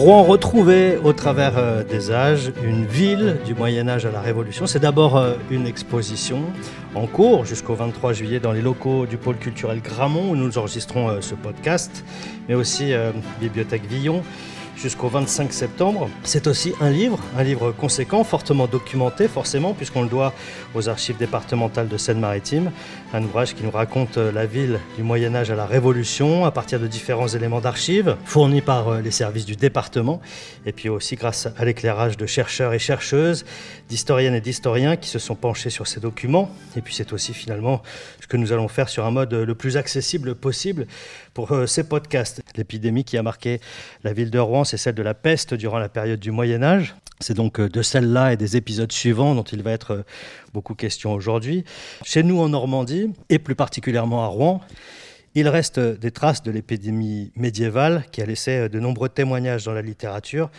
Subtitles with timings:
[0.00, 4.66] Rouen retrouvé au travers euh, des âges, une ville du Moyen Âge à la Révolution.
[4.66, 6.44] C'est d'abord euh, une exposition
[6.94, 11.10] en cours jusqu'au 23 juillet dans les locaux du pôle culturel Gramont où nous enregistrons
[11.10, 12.02] euh, ce podcast,
[12.48, 12.94] mais aussi
[13.42, 14.22] Bibliothèque Villon
[14.80, 16.08] jusqu'au 25 septembre.
[16.24, 20.32] C'est aussi un livre, un livre conséquent, fortement documenté forcément, puisqu'on le doit
[20.74, 22.70] aux archives départementales de Seine-Maritime,
[23.12, 26.50] un ouvrage qui nous raconte euh, la ville du Moyen Âge à la Révolution à
[26.50, 30.20] partir de différents éléments d'archives fournis par euh, les services du département,
[30.64, 33.44] et puis aussi grâce à l'éclairage de chercheurs et chercheuses,
[33.88, 36.50] d'historiennes et d'historiens qui se sont penchés sur ces documents.
[36.76, 37.82] Et puis c'est aussi finalement
[38.20, 40.86] ce que nous allons faire sur un mode le plus accessible possible
[41.34, 42.42] pour euh, ces podcasts.
[42.56, 43.60] L'épidémie qui a marqué
[44.04, 46.94] la ville de Rouen, c'est celle de la peste durant la période du Moyen Âge.
[47.20, 50.02] C'est donc euh, de celle-là et des épisodes suivants dont il va être euh,
[50.52, 51.64] beaucoup question aujourd'hui.
[52.04, 54.60] Chez nous en Normandie, et plus particulièrement à Rouen,
[55.34, 59.82] il reste des traces de l'épidémie médiévale qui a laissé de nombreux témoignages dans la
[59.82, 60.50] littérature,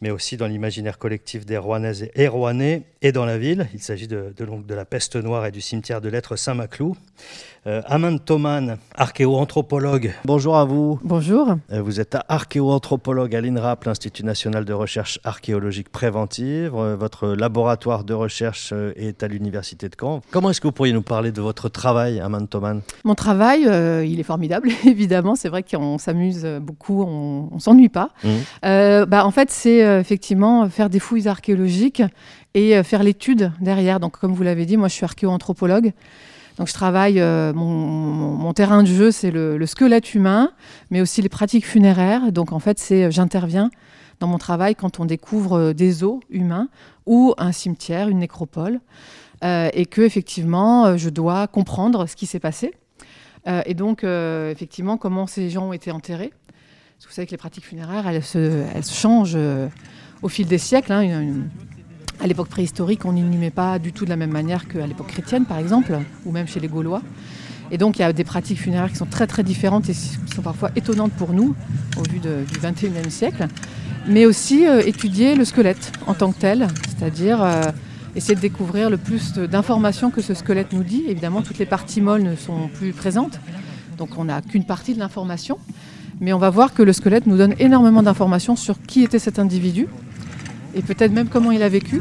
[0.00, 3.68] mais aussi dans l'imaginaire collectif des Rouennaises et Rouennais et dans la ville.
[3.72, 6.96] Il s'agit de, de, de, la peste noire et du cimetière de lettres Saint-Maclou.
[7.66, 10.14] Euh, Amand Thoman, archéoanthropologue.
[10.24, 11.00] Bonjour à vous.
[11.02, 11.56] Bonjour.
[11.72, 16.76] Euh, vous êtes archéoanthropologue à l'INRAP, l'Institut national de recherche archéologique préventive.
[16.76, 20.20] Euh, votre laboratoire de recherche euh, est à l'Université de Caen.
[20.30, 22.82] Comment est-ce que vous pourriez nous parler de votre travail, Amand Thoman?
[23.02, 25.34] Mon travail, euh, il est formidable, évidemment.
[25.34, 28.10] C'est vrai qu'on s'amuse beaucoup, on ne s'ennuie pas.
[28.22, 29.04] Mmh.
[29.08, 32.02] bah, en fait, c'est effectivement faire des fouilles archéologiques
[32.54, 33.98] et faire l'étude derrière.
[33.98, 35.92] Donc, comme vous l'avez dit, moi, je suis archéoanthropologue.
[36.56, 40.52] Donc je travaille, euh, mon, terrain de jeu, c'est le, le, squelette humain,
[40.90, 42.32] mais aussi les pratiques funéraires.
[42.32, 43.70] Donc en fait, c'est j'interviens
[44.20, 46.68] dans mon travail quand on découvre des os humains
[47.04, 48.80] ou un cimetière, une nécropole,
[49.44, 52.72] euh, et que effectivement, je dois comprendre ce qui s'est passé.
[53.46, 56.32] Euh, et donc, euh, effectivement, comment ces gens ont été enterrés.
[56.96, 59.38] Parce que vous savez que les pratiques funéraires, elles se, changent
[60.22, 60.92] au fil des siècles.
[60.92, 61.26] Hein,
[62.22, 65.44] à l'époque préhistorique, on n'inhumait pas du tout de la même manière qu'à l'époque chrétienne,
[65.44, 67.02] par exemple, ou même chez les Gaulois.
[67.70, 70.34] Et donc, il y a des pratiques funéraires qui sont très très différentes et qui
[70.34, 71.54] sont parfois étonnantes pour nous,
[71.98, 73.46] au vu du 21e siècle.
[74.08, 77.62] Mais aussi euh, étudier le squelette en tant que tel, c'est-à-dire euh,
[78.14, 81.04] essayer de découvrir le plus d'informations que ce squelette nous dit.
[81.08, 83.40] Évidemment, toutes les parties molles ne sont plus présentes,
[83.98, 85.58] donc on n'a qu'une partie de l'information.
[86.20, 89.38] Mais on va voir que le squelette nous donne énormément d'informations sur qui était cet
[89.38, 89.86] individu,
[90.76, 92.00] et peut-être même comment il a vécu.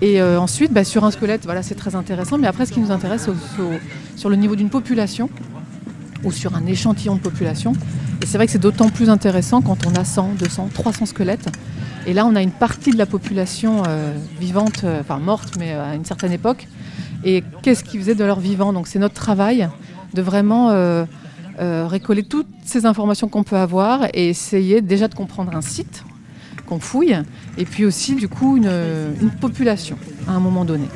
[0.00, 2.38] Et euh, ensuite, bah, sur un squelette, voilà, c'est très intéressant.
[2.38, 5.28] Mais après, ce qui nous intéresse, c'est sur le niveau d'une population
[6.24, 7.72] ou sur un échantillon de population.
[8.22, 11.48] Et c'est vrai que c'est d'autant plus intéressant quand on a 100, 200, 300 squelettes.
[12.06, 15.72] Et là, on a une partie de la population euh, vivante, euh, enfin morte, mais
[15.72, 16.68] à une certaine époque.
[17.24, 19.68] Et qu'est-ce qu'ils faisaient de leur vivant Donc c'est notre travail
[20.14, 20.70] de vraiment
[21.58, 26.04] récoller toutes ces informations qu'on peut avoir et essayer déjà de comprendre un site
[26.66, 27.16] qu'on fouille,
[27.56, 28.70] et puis aussi du coup une,
[29.20, 29.96] une, population
[30.28, 30.86] à un moment donné.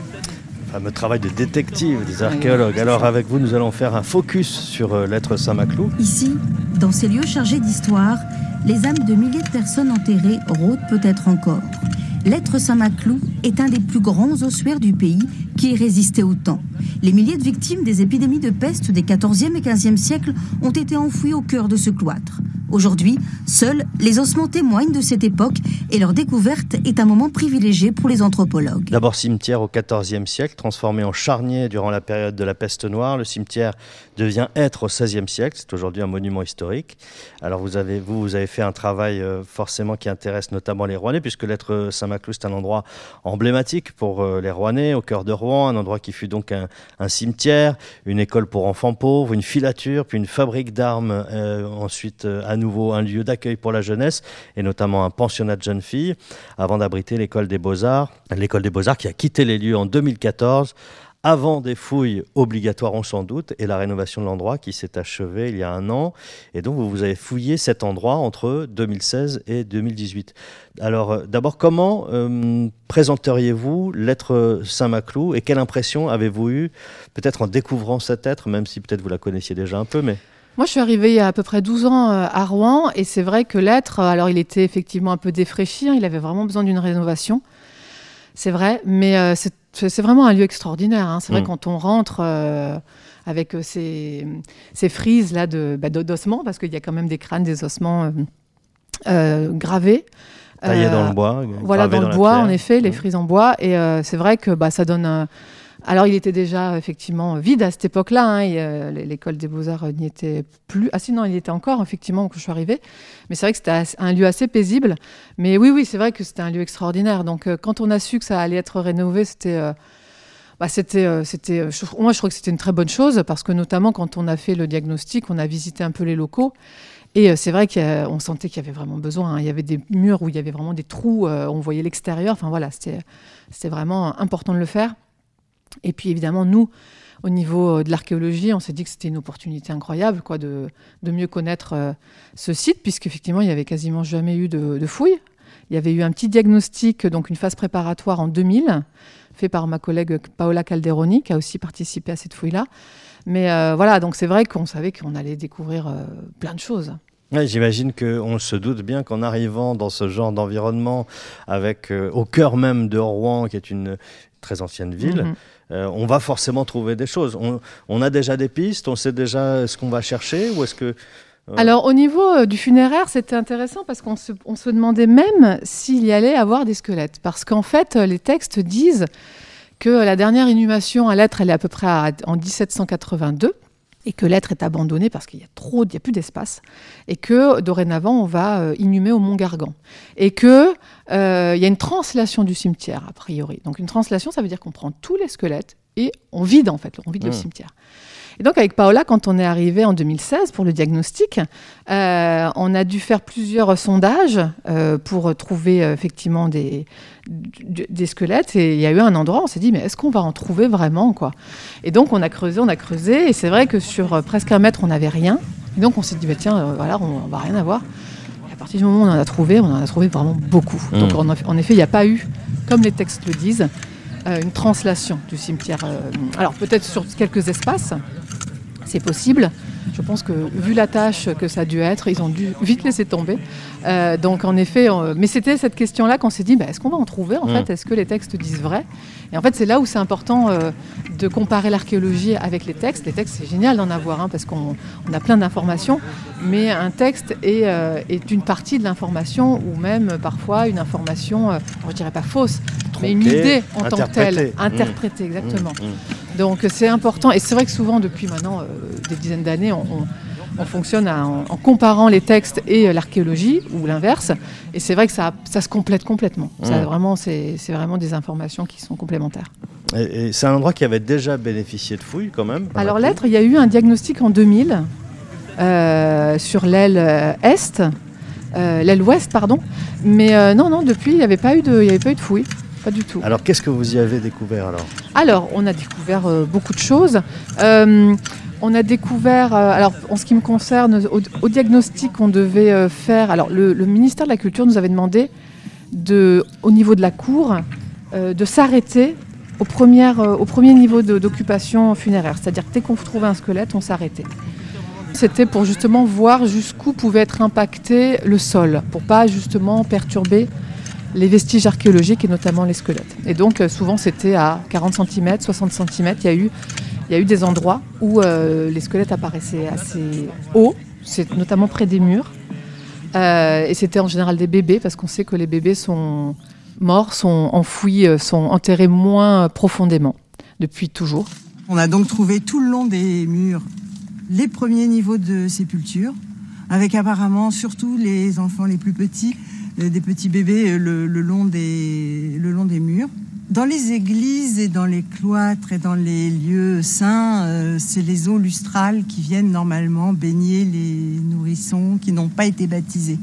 [0.72, 2.78] Fameux travail de détective des archéologues.
[2.78, 5.91] Alors avec vous, nous allons faire un focus sur euh, l'être Saint-Maclou.
[5.98, 6.36] Ici,
[6.78, 8.19] dans ces lieux chargés d'histoire,
[8.66, 11.62] les âmes de milliers de personnes enterrées rôdent peut-être encore.
[12.25, 15.26] L'être Saint-Maclou est un des plus grands ossuaires du pays
[15.56, 16.62] qui ait résisté au temps.
[17.03, 20.97] Les milliers de victimes des épidémies de peste des 14e et 15e siècles ont été
[20.97, 22.41] enfouies au cœur de ce cloître.
[22.71, 23.19] Aujourd'hui,
[23.49, 25.56] seuls les ossements témoignent de cette époque
[25.91, 28.88] et leur découverte est un moment privilégié pour les anthropologues.
[28.91, 33.19] D'abord cimetière au XIVe siècle, transformé en charnier durant la période de la peste noire,
[33.19, 33.72] le cimetière
[34.17, 35.56] devient être au XVIe siècle.
[35.59, 36.97] C'est aujourd'hui un monument historique.
[37.43, 40.94] Alors vous avez, vous, vous avez fait un travail euh, forcément qui intéresse notamment les
[40.94, 42.84] Rouennais, puisque l'être Saint-Maclou c'est un endroit
[43.25, 46.69] emblématique pour euh, les Rouennais, au cœur de Un endroit qui fut donc un,
[47.09, 52.56] cimetière, une école pour enfants pauvres, une filature, puis une fabrique d'armes, euh, ensuite à
[52.56, 54.23] nouveau un lieu d'accueil pour la jeunesse
[54.56, 56.15] et notamment un pensionnat de jeunes filles
[56.59, 58.12] avant d'abriter l'école des beaux-arts.
[58.37, 60.75] L'école des beaux-arts qui a quitté les lieux en 2014
[61.22, 65.50] avant des fouilles obligatoires, on sans doute, et la rénovation de l'endroit qui s'est achevée
[65.50, 66.14] il y a un an.
[66.55, 70.34] Et donc, vous avez fouillé cet endroit entre 2016 et 2018.
[70.81, 76.70] Alors, euh, d'abord, comment euh, présenteriez-vous l'être Saint-Maclou et quelle impression avez-vous eu,
[77.12, 80.16] peut-être en découvrant cet être, même si peut-être vous la connaissiez déjà un peu, mais
[80.56, 83.05] moi, je suis arrivée il y a à peu près 12 ans à Rouen et
[83.05, 86.64] c'est vrai que l'être, alors il était effectivement un peu défraîchi, il avait vraiment besoin
[86.64, 87.40] d'une rénovation.
[88.34, 89.55] C'est vrai, mais euh, c'est
[89.99, 91.06] vraiment un lieu extraordinaire.
[91.06, 91.20] Hein.
[91.20, 91.46] C'est vrai, mmh.
[91.46, 92.78] quand on rentre euh,
[93.26, 94.26] avec ces,
[94.72, 97.64] ces frises là de bah, d'ossements, parce qu'il y a quand même des crânes, des
[97.64, 98.11] ossements euh,
[99.06, 100.06] euh gravés.
[100.61, 101.43] Taillés dans le bois.
[101.62, 102.94] Voilà, dans, dans le bois, en effet, les mmh.
[102.94, 103.55] frises en bois.
[103.58, 105.26] Et c'est vrai que bah, ça donne un
[105.87, 108.25] Alors, il était déjà effectivement vide à cette époque-là.
[108.25, 110.91] Hein, L'école des beaux-arts n'y était plus.
[110.93, 112.81] Ah, si, non, il y était encore, effectivement, quand je suis arrivée.
[113.29, 114.94] Mais c'est vrai que c'était un lieu assez paisible.
[115.38, 117.25] Mais oui, oui, c'est vrai que c'était un lieu extraordinaire.
[117.25, 119.73] Donc, quand on a su que ça allait être rénové, c'était.
[120.59, 121.69] Bah, c'était, c'était,
[121.99, 124.37] moi, je crois que c'était une très bonne chose parce que notamment quand on a
[124.37, 126.53] fait le diagnostic, on a visité un peu les locaux
[127.15, 129.35] et euh, c'est vrai qu'on sentait qu'il y avait vraiment besoin.
[129.35, 129.41] Hein.
[129.41, 131.83] Il y avait des murs où il y avait vraiment des trous, euh, on voyait
[131.83, 132.33] l'extérieur.
[132.33, 133.03] Enfin voilà, c'était
[133.69, 134.94] vraiment important de le faire.
[135.82, 136.70] Et puis évidemment, nous,
[137.22, 140.69] au niveau euh, de l'archéologie, on s'est dit que c'était une opportunité incroyable quoi, de,
[141.02, 141.94] de mieux connaître
[142.34, 145.20] ce site, puisqu'effectivement, il n'y avait quasiment jamais eu de, de fouilles.
[145.70, 148.82] Il y avait eu un petit diagnostic, donc une phase préparatoire en 2000,
[149.34, 152.64] fait par ma collègue Paola Calderoni, qui a aussi participé à cette fouille-là.
[153.26, 156.05] Mais euh, voilà, donc c'est vrai qu'on savait qu'on allait découvrir euh,
[156.38, 156.96] plein de choses.
[157.32, 161.06] J'imagine qu'on se doute bien qu'en arrivant dans ce genre d'environnement,
[161.46, 163.99] avec euh, au cœur même de Rouen, qui est une
[164.40, 165.34] très ancienne ville,
[165.70, 165.90] mhm.
[165.94, 167.38] on va forcément trouver des choses.
[167.88, 170.94] On, a déjà des pistes, on sait déjà ce qu'on va chercher, ou est-ce que
[171.56, 176.05] alors au niveau du funéraire, c'était intéressant parce qu'on se, on se, demandait même s'il
[176.05, 177.19] y allait avoir des squelettes.
[177.25, 179.06] Parce qu'en fait, les textes disent
[179.81, 181.88] que la dernière inhumation à l'être, elle est à peu près
[182.26, 183.55] en 1782
[184.11, 186.62] et que l'être est abandonné parce qu'il y a trop, il y a plus d'espace,
[187.07, 189.73] et que dorénavant on va euh, inhumer au Mont Gargan,
[190.17, 190.75] et que
[191.12, 193.61] euh, il y a une translation du cimetière a priori.
[193.65, 196.77] Donc une translation, ça veut dire qu'on prend tous les squelettes et on vide en
[196.77, 197.35] fait, on vide le mmh.
[197.35, 197.71] cimetière.
[198.40, 201.40] Et donc avec Paola, quand on est arrivé en 2016 pour le diagnostic,
[201.90, 206.87] euh, on a dû faire plusieurs sondages euh, pour trouver euh, effectivement des,
[207.28, 208.56] des squelettes.
[208.56, 210.32] Et il y a eu un endroit, on s'est dit, mais est-ce qu'on va en
[210.32, 211.32] trouver vraiment quoi?
[211.84, 214.58] Et donc on a creusé, on a creusé, et c'est vrai que sur presque un
[214.58, 215.38] mètre, on n'avait rien.
[215.76, 217.82] Et donc on s'est dit, bah, tiens, voilà, on, va rien avoir.
[218.48, 220.34] Et à partir du moment où on en a trouvé, on en a trouvé vraiment
[220.34, 220.81] beaucoup.
[220.92, 221.08] Mmh.
[221.08, 221.14] Donc
[221.44, 222.26] en, effet, il n'y a pas eu,
[222.70, 223.69] comme les textes le disent,
[224.26, 225.78] une translation du cimetière.
[226.38, 227.94] alors peut-être sur quelques espaces,
[228.90, 229.50] c'est possible.
[229.94, 232.84] Je pense que vu la tâche que ça a dû être, ils ont dû vite
[232.84, 233.38] laisser tomber.
[233.87, 236.96] Euh, donc en effet, mais c'était cette question-là qu'on s'est dit, bah, est-ce qu'on va
[236.96, 237.50] en trouver en mm.
[237.50, 237.70] fait?
[237.70, 238.84] Est-ce que les textes disent vrai?
[239.32, 240.70] Et en fait, c'est là où c'est important euh,
[241.19, 243.06] de comparer l'archéologie avec les textes.
[243.06, 244.76] Les textes, c'est génial d'en avoir, hein, parce qu'on
[245.12, 246.00] a plein d'informations,
[246.42, 251.52] mais un texte est, euh, est une partie de l'information, ou même parfois une information,
[251.82, 252.60] je ne dirais pas fausse,
[253.00, 255.72] mais une idée en tant que telle, interprétée, exactement.
[255.81, 255.87] Mm.
[255.87, 256.30] Mm.
[256.38, 258.62] Donc c'est important, et c'est vrai que souvent, depuis maintenant
[259.09, 260.06] des dizaines d'années, on
[260.59, 264.32] on fonctionne en, comparant les textes et euh, l'archéologie, ou l'inverse.
[264.75, 266.50] Et c'est vrai que ça, se complète complètement.
[266.62, 269.50] Ça, vraiment, c'est vraiment des informations qui sont complémentaires.
[269.97, 273.33] Et, c'est un endroit qui avait déjà bénéficié de fouilles quand même Alors l'être, il
[273.33, 274.83] y a eu un diagnostic en 2000
[275.59, 277.83] euh, sur l'aile euh, est,
[278.55, 279.59] l'aile ouest, pardon.
[280.05, 282.21] Mais non, non, depuis, il n'y avait pas eu de, il avait pas eu de
[282.21, 282.44] fouilles.
[282.85, 283.21] Pas du tout.
[283.23, 287.21] Alors, qu'est-ce que vous y avez découvert alors Alors, on a découvert beaucoup de choses
[288.62, 291.03] on a découvert, euh, alors en ce qui me concerne,
[291.43, 295.31] au, diagnostic qu'on devait euh, faire, alors le, ministère de la Culture nous avait demandé,
[295.93, 297.56] de, au niveau de la cour,
[298.15, 299.17] euh, de s'arrêter
[299.59, 302.37] au, au premier niveau d'occupation funéraire.
[302.41, 304.25] C'est-à-dire que dès qu'on trouvait un squelette, on s'arrêtait.
[305.12, 310.49] C'était pour justement voir jusqu'où pouvait être impacté le sol, pour pas justement perturber
[311.15, 313.17] les vestiges archéologiques et notamment les squelettes.
[313.27, 316.50] Et donc souvent c'était à 40 cm, 60 cm, il y a eu
[317.11, 321.67] il y a eu des endroits où euh, les squelettes apparaissaient assez haut, c'est notamment
[321.67, 322.31] près des murs.
[323.17, 326.37] Euh, et c'était en général des bébés, parce qu'on sait que les bébés sont
[326.79, 330.14] morts, sont enfouis, euh, sont enterrés moins profondément,
[330.61, 331.26] depuis toujours.
[331.69, 333.62] On a donc trouvé tout le long des murs
[334.31, 336.14] les premiers niveaux de sépulture,
[336.69, 339.35] avec apparemment surtout les enfants les plus petits,
[339.88, 343.08] des petits bébés le, long, des, le long des murs.
[343.50, 348.28] Dans les églises et dans les cloîtres et dans les lieux saints, euh, c'est les
[348.28, 353.18] eaux lustrales qui viennent normalement baigner les nourrissons qui n'ont pas été baptisés.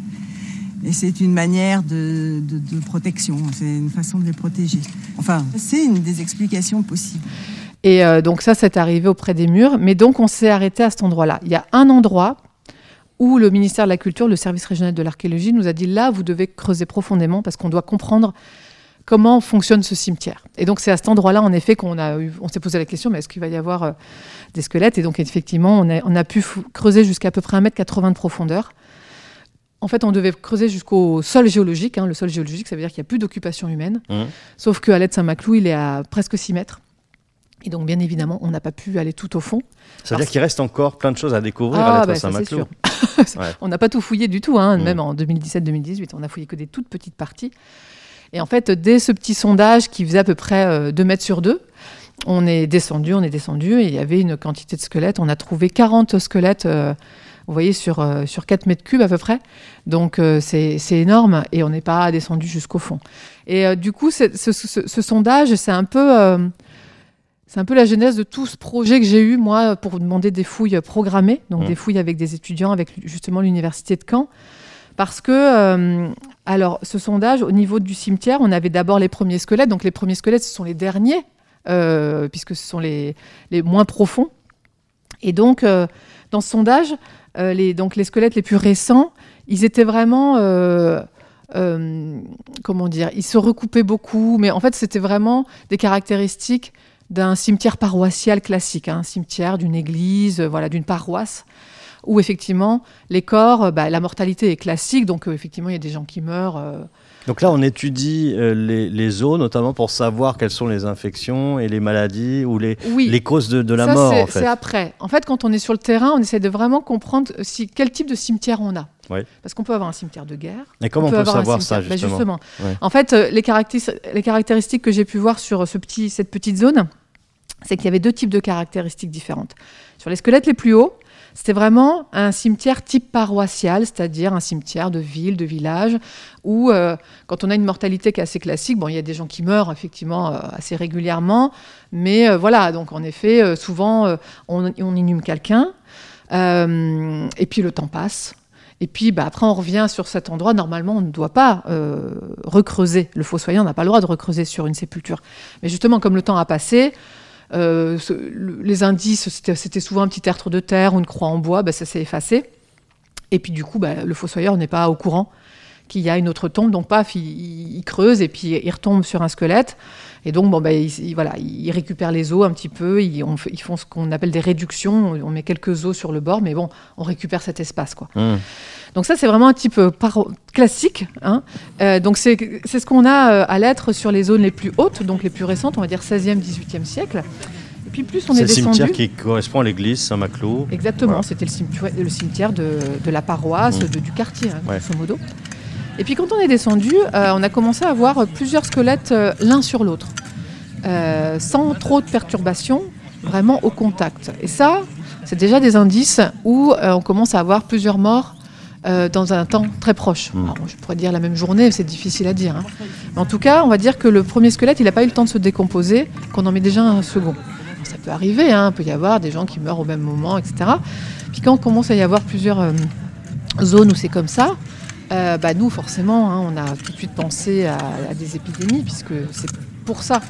[0.84, 2.42] Et c'est une manière de,
[2.86, 4.80] protection, c'est une façon de les protéger.
[5.18, 7.24] Enfin, c'est une des explications possibles.
[7.84, 10.90] Et euh, donc ça, c'est arrivé auprès des murs, mais donc on s'est arrêté à
[10.90, 11.40] cet endroit-là.
[11.44, 12.36] Il y a un endroit
[13.20, 16.12] où le ministère de la Culture, le service régional de l'archéologie, nous a dit là,
[16.12, 18.34] vous devez creuser profondément parce qu'on doit comprendre
[19.06, 20.44] comment fonctionne ce cimetière.
[20.58, 23.10] Et donc c'est à cet endroit-là, en effet, qu'on a on s'est posé la question,
[23.10, 23.92] mais est-ce qu'il va y avoir euh,
[24.54, 24.98] des squelettes?
[24.98, 26.44] Et donc effectivement, on a, on a pu
[26.74, 28.74] creuser jusqu'à à peu près 1m80 de profondeur.
[29.80, 31.98] En fait, on devait creuser jusqu'au sol géologique.
[31.98, 32.08] Hein.
[32.08, 34.02] Le sol géologique, ça veut dire qu'il n'y a plus d'occupation humaine.
[34.10, 34.24] Mmh.
[34.58, 36.82] Sauf qu'à l'aide Saint-Maclou, il est à presque 6 mètres.
[37.64, 39.62] Et donc, bien évidemment, on n'a pas pu aller tout au fond.
[40.04, 42.66] Ça veut dire qu'il reste encore plein de choses à découvrir à l'aide bah, Saint-Maclou.
[43.62, 44.84] On n'a pas tout fouillé du tout, hein, mmh.
[44.84, 46.10] même en 2017-2018.
[46.14, 47.52] On a fouillé que des toutes petites parties.
[48.34, 51.24] Et en fait, dès ce petit sondage qui faisait à peu près 2 euh, mètres
[51.24, 51.62] sur 2,
[52.26, 55.20] on est descendu, on est descendu, et il y avait une quantité de squelettes.
[55.20, 56.94] On a trouvé 40 squelettes, euh,
[57.46, 59.40] vous voyez, sur, euh, sur 4 mètres cubes à peu près.
[59.86, 63.00] Donc euh, c'est énorme, et on n'est pas descendu jusqu'au fond.
[63.46, 66.50] Et du coup, ce, ce, sondage, c'est un peu...
[67.48, 70.32] c'est un peu la genèse de tout ce projet que j'ai eu, moi, pour demander
[70.32, 71.68] des fouilles programmées, donc mmh.
[71.68, 74.28] des fouilles avec des étudiants, avec justement l'université de Caen.
[74.98, 76.10] Parce que,
[76.46, 79.70] alors, ce sondage, au niveau du cimetière, on avait d'abord les premiers squelettes.
[79.70, 81.24] Donc, les premiers squelettes, ce sont les derniers
[81.70, 83.16] euh, puisque ce sont les,
[83.52, 84.30] les, moins profonds.
[85.22, 85.86] Et donc, euh,
[86.32, 86.96] dans ce sondage,
[87.38, 89.12] euh, les, donc les squelettes les plus récents,
[89.48, 90.36] ils étaient vraiment...
[92.64, 96.72] comment dire Ils se recoupaient beaucoup, mais en fait, c'était vraiment des caractéristiques
[97.10, 101.46] d'un cimetière paroissial classique, hein, un cimetière d'une église, voilà, d'une paroisse
[102.06, 105.90] où effectivement les corps, bah, la mortalité est classique, donc effectivement il y a des
[105.90, 106.88] gens qui meurent
[107.28, 111.68] donc là, on étudie euh, les, os, notamment pour savoir quelles sont les infections et
[111.68, 114.14] les maladies ou les, les causes de, la mort.
[114.14, 114.40] En fait.
[114.40, 114.94] C'est après.
[115.00, 117.92] En fait, quand on est sur le terrain, on essaie de vraiment comprendre si, quel
[117.92, 118.88] type de cimetière on a.
[119.42, 120.66] Parce qu'on peut avoir un cimetière de guerre.
[120.82, 122.40] Et comment on peut, savoir ça, ben, justement,
[122.80, 123.44] En fait, euh, les,
[124.14, 126.88] les caractéristiques que j'ai pu voir sur ce petit, cette petite zone,
[127.64, 129.56] c'est qu'il y avait deux types de caractéristiques différentes.
[129.98, 130.94] Sur les squelettes les plus hauts,
[131.38, 135.96] c'était vraiment un cimetière type paroissial, c'est-à-dire un cimetière de ville, de village,
[136.44, 136.98] où euh,
[137.28, 139.28] quand on a une mortalité qui est assez classique, bon, il y a des gens
[139.28, 141.52] qui meurent effectivement euh, assez régulièrement,
[141.92, 145.74] mais euh, voilà, donc en effet, souvent on, inhume quelqu'un,
[146.32, 148.34] et puis le temps passe.
[148.80, 150.56] Et puis bah, après, on revient sur cet endroit.
[150.56, 151.64] Normalement, on ne doit pas
[152.46, 153.12] recreuser.
[153.14, 155.22] Le fossoyant n'a pas le droit de recreuser sur une sépulture.
[155.62, 156.94] Mais justement, comme le temps a passé,
[157.54, 157.98] euh,
[158.62, 161.72] les indices, c'était souvent un petit tertre de terre ou une croix en bois, bah,
[161.72, 162.50] ça s'est effacé.
[163.32, 165.32] Et puis du coup, bah, le fossoyeur n'est pas au courant
[165.88, 169.22] qu'il y a une autre tombe, donc paf, il, creuse et puis il retombe sur
[169.22, 169.78] un squelette.
[170.26, 173.24] Et donc, bon, bah, il, voilà, il récupère les os un petit peu, ils,
[173.62, 176.70] font ce qu'on appelle des réductions, on met quelques os sur le bord, mais bon,
[176.98, 177.96] on récupère cet espace.
[177.96, 178.10] Quoi.
[178.16, 178.36] Mmh.
[178.94, 179.80] Donc ça, c'est vraiment un type
[180.54, 181.06] classique.
[181.22, 181.44] Hein.
[181.82, 185.04] Euh, donc c'est ce qu'on a euh, à l'être sur les zones les plus hautes,
[185.04, 187.24] donc les plus récentes, on va dire 16e, 18e siècle.
[187.86, 188.54] Et puis plus on est, descendu...
[188.54, 190.68] C'est le cimetière qui correspond à l'église Saint-Maclou.
[190.72, 193.88] Exactement, c'était le, cimetière de, la paroisse, mmh.
[194.02, 195.18] du quartier, hein, grosso modo.
[196.00, 199.84] Et puis quand on est descendu, on a commencé à voir plusieurs squelettes l'un sur
[199.84, 200.08] l'autre,
[201.40, 202.84] sans trop de perturbations,
[203.24, 204.32] vraiment au contact.
[204.42, 204.82] Et ça,
[205.26, 208.38] c'est déjà des indices où on commence à avoir plusieurs morts
[208.88, 210.32] euh, dans un temps très proche.
[210.34, 210.52] Hmm.
[210.66, 212.56] je pourrais dire la même journée, c'est difficile à dire.
[212.56, 212.64] Hein.
[213.14, 215.08] Mais en tout cas, on va dire que le premier squelette, il n'a pas eu
[215.08, 217.36] le temps de se décomposer, qu'on en met déjà un second.
[217.84, 220.38] Ça peut arriver, hein, il peut y avoir des gens qui meurent au même moment,
[220.38, 220.72] etc.
[221.32, 222.72] Puis quand on commence à y avoir plusieurs euh,
[223.62, 224.56] zones où c'est comme ça,
[225.12, 227.78] euh, bah nous, forcément, hein, on a tout de suite pensé à,
[228.14, 229.50] des épidémies, puisque c'est
[229.86, 230.22] pour ça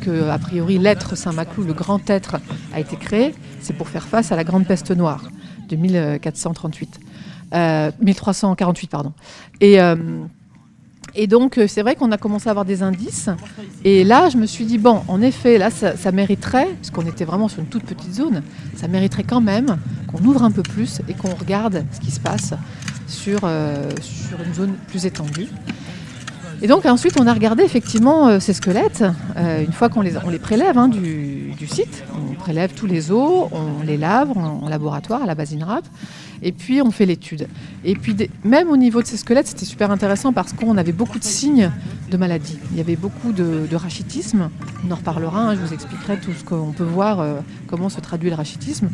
[0.00, 2.36] que, a priori, l'être Saint-Maclou, le grand être,
[2.72, 3.34] a été créé.
[3.60, 5.22] C'est pour faire face à la grande peste noire
[5.68, 7.00] de 1438.
[8.00, 9.12] 1348, euh, pardon.
[9.60, 9.96] Et, euh,
[11.14, 13.30] et donc, euh, c'est vrai qu'on a commencé à avoir des indices.
[13.84, 17.24] Et là, je me suis dit, bon, en effet, là, ça, mériterait, parce qu'on était
[17.24, 18.42] vraiment sur une toute petite zone,
[18.76, 19.78] ça mériterait quand même
[20.08, 22.54] qu'on ouvre un peu plus et qu'on regarde ce qui se passe
[23.06, 23.40] sur,
[24.00, 25.48] sur une zone plus étendue.
[26.62, 29.04] Et donc ensuite, on a regardé effectivement ces squelettes,
[29.36, 33.10] une fois qu'on les, on les prélève hein, du, du, site, on prélève tous les
[33.10, 35.84] os, on les lave en, laboratoire à la basine rap,
[36.42, 37.48] et puis on fait l'étude.
[37.84, 41.18] Et puis même au niveau de ces squelettes, c'était super intéressant parce qu'on avait beaucoup
[41.18, 41.70] de signes
[42.10, 42.58] de maladie.
[42.72, 44.50] Il y avait beaucoup de, rachitisme.
[44.86, 48.00] On en reparlera, hein, je vous expliquerai tout ce qu'on peut voir, euh, comment se
[48.00, 48.88] traduit le rachitisme.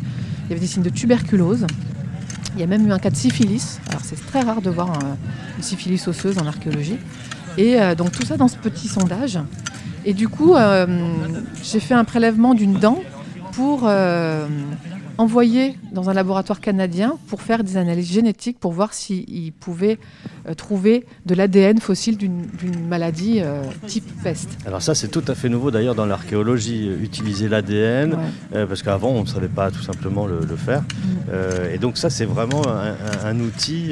[0.45, 1.67] Il y avait des signes de tuberculose.
[2.55, 3.79] Il y a même eu un cas de syphilis.
[3.89, 4.91] Alors c'est très rare de voir
[5.57, 6.97] une syphilis osseuse en archéologie.
[7.57, 9.39] Et euh, donc tout ça dans ce petit sondage.
[10.05, 10.87] Et du coup, euh,
[11.63, 13.01] j'ai fait un prélèvement d'une dent
[13.53, 13.89] pour
[15.21, 19.99] envoyé dans un laboratoire canadien pour faire des analyses génétiques pour voir s'ils pouvaient
[20.47, 22.47] euh, trouver de l'ADN fossile d'une
[22.89, 24.49] maladie euh, type peste.
[24.65, 28.17] Alors ça c'est tout à fait nouveau d'ailleurs dans l'archéologie, euh, utiliser l'ADN,
[28.51, 30.81] parce qu'avant on ne savait pas tout simplement le, faire.
[30.81, 31.73] Mm.
[31.73, 33.91] et donc ça c'est vraiment un, outil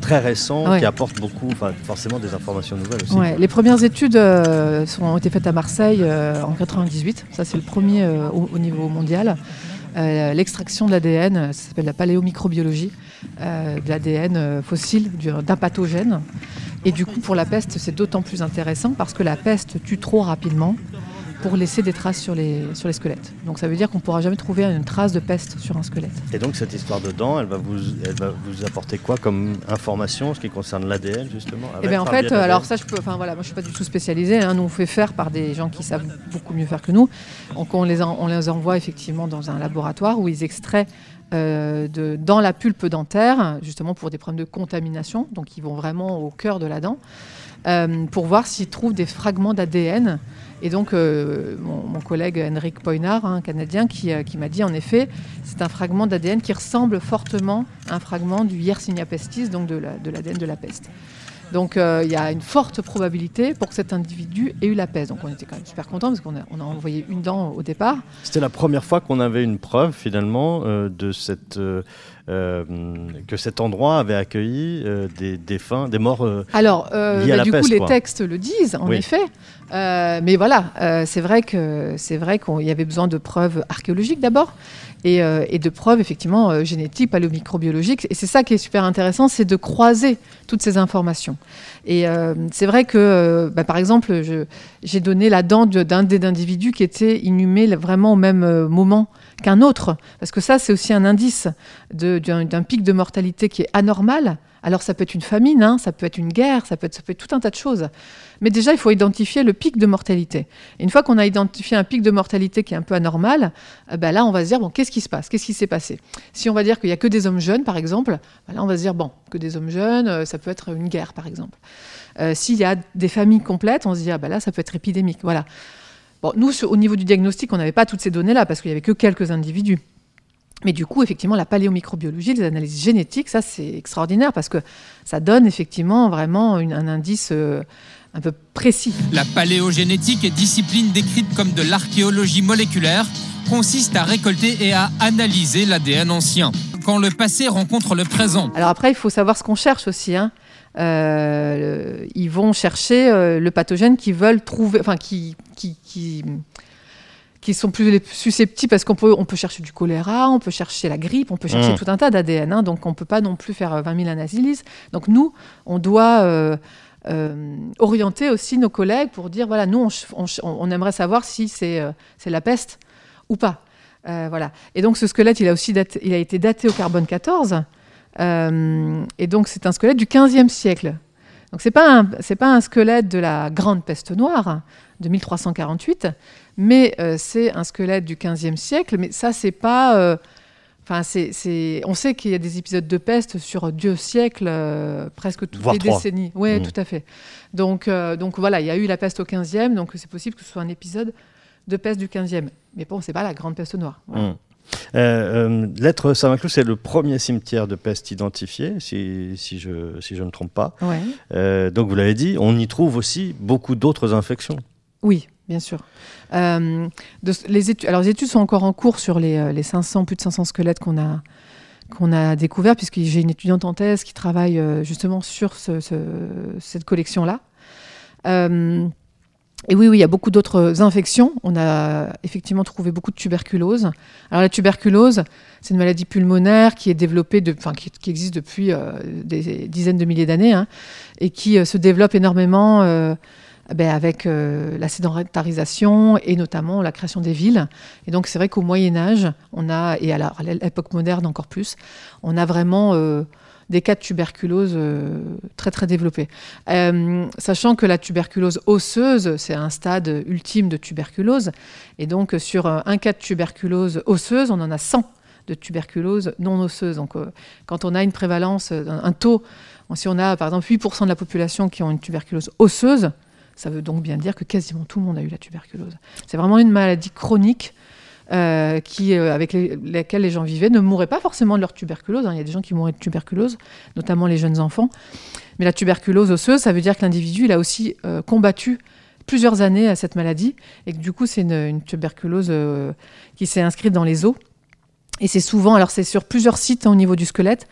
[0.00, 1.50] très récent qui apporte beaucoup,
[1.84, 3.16] forcément des informations nouvelles aussi.
[3.38, 8.58] Les premières études ont été faites à Marseille en 98, ça c'est le premier au
[8.58, 9.36] niveau mondial.
[9.98, 12.92] Euh, l'extraction de l'ADN, ça s'appelle la paléomicrobiologie,
[13.40, 16.20] euh, de l'ADN euh, fossile d'un pathogène.
[16.84, 19.98] Et du coup, pour la peste, c'est d'autant plus intéressant parce que la peste tue
[19.98, 20.76] trop rapidement.
[21.42, 23.32] Pour laisser des traces sur les, sur les squelettes.
[23.46, 25.82] Donc ça veut dire qu'on ne pourra jamais trouver une trace de peste sur un
[25.82, 26.10] squelette.
[26.32, 29.56] Et donc cette histoire de dents, elle va vous, elle va vous apporter quoi comme
[29.68, 32.96] information en ce qui concerne l'ADN justement Eh bien en fait, alors ça je peux,
[32.98, 34.40] enfin voilà, moi je suis pas du tout spécialisée.
[34.40, 37.08] Hein, nous on fait faire par des gens qui savent beaucoup mieux faire que nous.
[37.54, 40.86] Donc on les, on les envoie effectivement dans un laboratoire où ils extraient
[41.34, 45.74] euh, de, dans la pulpe dentaire, justement pour des problèmes de contamination, donc ils vont
[45.74, 46.96] vraiment au cœur de la dent,
[47.66, 50.20] euh, pour voir s'ils trouvent des fragments d'ADN
[50.62, 55.08] et donc, euh, mon, collègue Henrik Poinar, un Canadien, euh, qui, m'a dit en effet,
[55.44, 59.76] c'est un fragment d'ADN qui ressemble fortement à un fragment du Yersinia pestis, donc de
[59.76, 60.90] l'ADN de, la peste.
[61.52, 64.86] Donc, euh, il y a une forte probabilité pour que cet individu ait eu la
[64.86, 65.10] peste.
[65.10, 67.98] Donc, on était quand même super contents parce qu'on a, envoyé une dent au départ.
[68.22, 71.58] C'était la première fois qu'on avait une preuve finalement de cette
[72.28, 77.36] que cet endroit avait accueilli euh, des défunts, des morts euh, Alors, liés à bah,
[77.36, 79.20] la du coup, les textes le disent, en effet.
[79.72, 84.52] mais voilà, c'est vrai que c'est vrai qu'il y avait besoin de preuves archéologiques d'abord.
[85.04, 88.06] Et, de preuves effectivement génétiques, paléomicrobiologiques.
[88.10, 91.36] Et c'est ça qui est super intéressant, c'est de croiser toutes ces informations.
[91.86, 92.04] Et
[92.52, 94.22] c'est vrai que, bah, par exemple,
[94.82, 99.08] j'ai donné la dent d'un des individus qui était inhumé vraiment au même moment
[99.42, 101.48] qu'un autre, parce que ça, c'est aussi un indice
[101.92, 104.38] d'un pic de mortalité qui est anormal.
[104.62, 107.02] Alors ça peut être une famine, hein, ça peut être une guerre, ça peut être,
[107.14, 107.88] tout un tas de choses.
[108.40, 110.46] Mais déjà, il faut identifier le pic de mortalité.
[110.78, 113.52] Et une fois qu'on a identifié un pic de mortalité qui est un peu anormal,
[113.96, 115.28] ben là, on va se dire, bon, qu'est-ce qui se passe?
[115.28, 116.00] Qu'est-ce qui s'est passé?
[116.32, 118.18] Si on va dire qu'il n'y a que des hommes jeunes, par exemple,
[118.48, 120.70] ben là, on va se dire, bon, que des hommes jeunes, euh, ça peut être
[120.70, 121.58] une guerre, par exemple.
[122.20, 124.60] Euh, s'il y a des familles complètes, on se dit, ah ben là, ça peut
[124.60, 125.18] être épidémique.
[125.22, 125.44] Voilà.
[126.22, 128.72] Bon, nous, au niveau du diagnostic, on n'avait pas toutes ces données-là parce qu'il n'y
[128.72, 129.78] avait que quelques individus.
[130.64, 134.58] Mais du coup, effectivement, la paléomicrobiologie, les analyses génétiques, ça c'est extraordinaire parce que
[135.04, 137.62] ça donne effectivement vraiment un indice euh,
[138.14, 138.92] un peu précis.
[139.12, 143.06] La paléogénétique, discipline décrite comme de l'archéologie moléculaire,
[143.48, 146.50] consiste à récolter et à analyser l'ADN ancien.
[146.84, 148.50] Quand le passé rencontre le présent.
[148.56, 150.16] Alors après, il faut savoir ce qu'on cherche aussi.
[150.16, 150.32] Hein.
[150.78, 157.70] Euh, ils vont chercher euh, le pathogène qu'ils veulent trouver, enfin qui, qui, qui, sont
[157.70, 161.32] plus susceptibles parce qu'on peut, on peut chercher du choléra, on peut chercher la grippe,
[161.32, 161.76] on peut chercher mmh.
[161.76, 164.08] tout un tas d'ADN, hein, donc on ne peut pas non plus faire 20 000
[164.08, 164.62] analyses.
[164.92, 165.32] Donc nous,
[165.66, 166.56] on doit euh,
[167.78, 169.88] orienter aussi nos collègues pour dire voilà, nous,
[170.42, 171.82] on, aimerait savoir si c'est
[172.18, 172.78] c'est la peste
[173.30, 173.64] ou pas.
[174.04, 174.52] voilà.
[174.74, 177.64] Et donc ce squelette, il a aussi il a été daté au carbone 14.
[178.20, 180.94] Euh, et donc, c'est un squelette du 15e siècle.
[181.52, 184.62] Donc, ce n'est pas, un, pas un squelette de la grande peste noire
[185.00, 186.08] de 1348,
[186.56, 188.96] mais euh, c'est un squelette du 15e siècle.
[188.98, 189.96] Mais ça, c'est pas.
[189.96, 190.16] Euh,
[190.82, 194.50] enfin, c'est, on sait qu'il y a des épisodes de peste sur deux siècles,
[195.16, 196.32] presque toutes les décennies.
[196.34, 196.62] Oui, mmh.
[196.62, 197.04] tout à fait.
[197.54, 200.42] Donc, donc voilà, il y a eu la peste au 15e, donc c'est possible que
[200.42, 201.14] ce soit un épisode
[201.66, 202.48] de peste du 15e.
[202.76, 204.00] Mais bon, c'est pas la grande peste noire.
[204.08, 204.32] Mmh.
[204.94, 210.16] Euh, euh, L'être Saint-Maclou, c'est le premier cimetière de peste identifié, si, si, je, si
[210.16, 210.74] je ne me trompe pas.
[211.32, 214.56] Euh, donc, vous l'avez dit, on y trouve aussi beaucoup d'autres infections.
[215.02, 215.78] Oui, bien sûr.
[216.34, 216.88] Euh,
[217.46, 220.22] les, études, alors, les études sont encore en cours sur les, les 500, plus de
[220.22, 221.22] 500 squelettes qu'on a,
[221.90, 225.80] qu'on a découvert, puisque j'ai une étudiante en thèse qui travaille justement sur ce,
[226.60, 227.40] cette collection-là.
[229.70, 231.34] Et oui, oui, il y a beaucoup d'autres infections.
[231.42, 233.90] On a effectivement trouvé beaucoup de tuberculose.
[234.30, 235.24] Alors la tuberculose,
[235.60, 240.66] c'est une maladie pulmonaire qui existe depuis euh, des dizaines de milliers d'années, hein,
[241.20, 243.14] et qui euh, se développe énormément euh,
[243.74, 247.68] ben, avec la sédentarisation et notamment la création des villes.
[248.06, 251.76] Et donc c'est vrai qu'au Moyen Âge, on a, et à l'époque moderne encore plus,
[252.22, 252.94] on a vraiment
[253.70, 255.20] des cas de tuberculose euh,
[255.56, 256.28] très très développés.
[256.68, 261.50] Euh, sachant que la tuberculose osseuse, c'est un stade ultime de tuberculose,
[261.98, 265.04] et donc sur un cas de tuberculose osseuse, on en a 100
[265.46, 266.96] de tuberculose non osseuse.
[266.96, 267.26] Donc euh,
[267.66, 269.42] quand on a une prévalence, un, taux,
[269.94, 273.10] si on a par exemple 8% de la population qui ont une tuberculose osseuse,
[273.56, 275.96] ça veut donc bien dire que quasiment tout le monde a eu la tuberculose.
[276.26, 277.74] C'est vraiment une maladie chronique
[278.30, 282.26] euh, qui, euh, avec lesquels les gens vivaient ne mouraient pas forcément de leur tuberculose.
[282.26, 282.34] Hein.
[282.34, 283.56] Il y a des gens qui mouraient de tuberculose,
[283.96, 284.90] notamment les jeunes enfants.
[285.58, 288.80] Mais la tuberculose osseuse, ça veut dire que l'individu a aussi euh, combattu
[289.26, 292.52] plusieurs années à cette maladie et que du coup c'est une, tuberculose
[293.34, 294.34] qui s'est inscrite dans les os.
[295.20, 297.66] Et c'est souvent, alors c'est sur plusieurs sites hein, au niveau du squelette,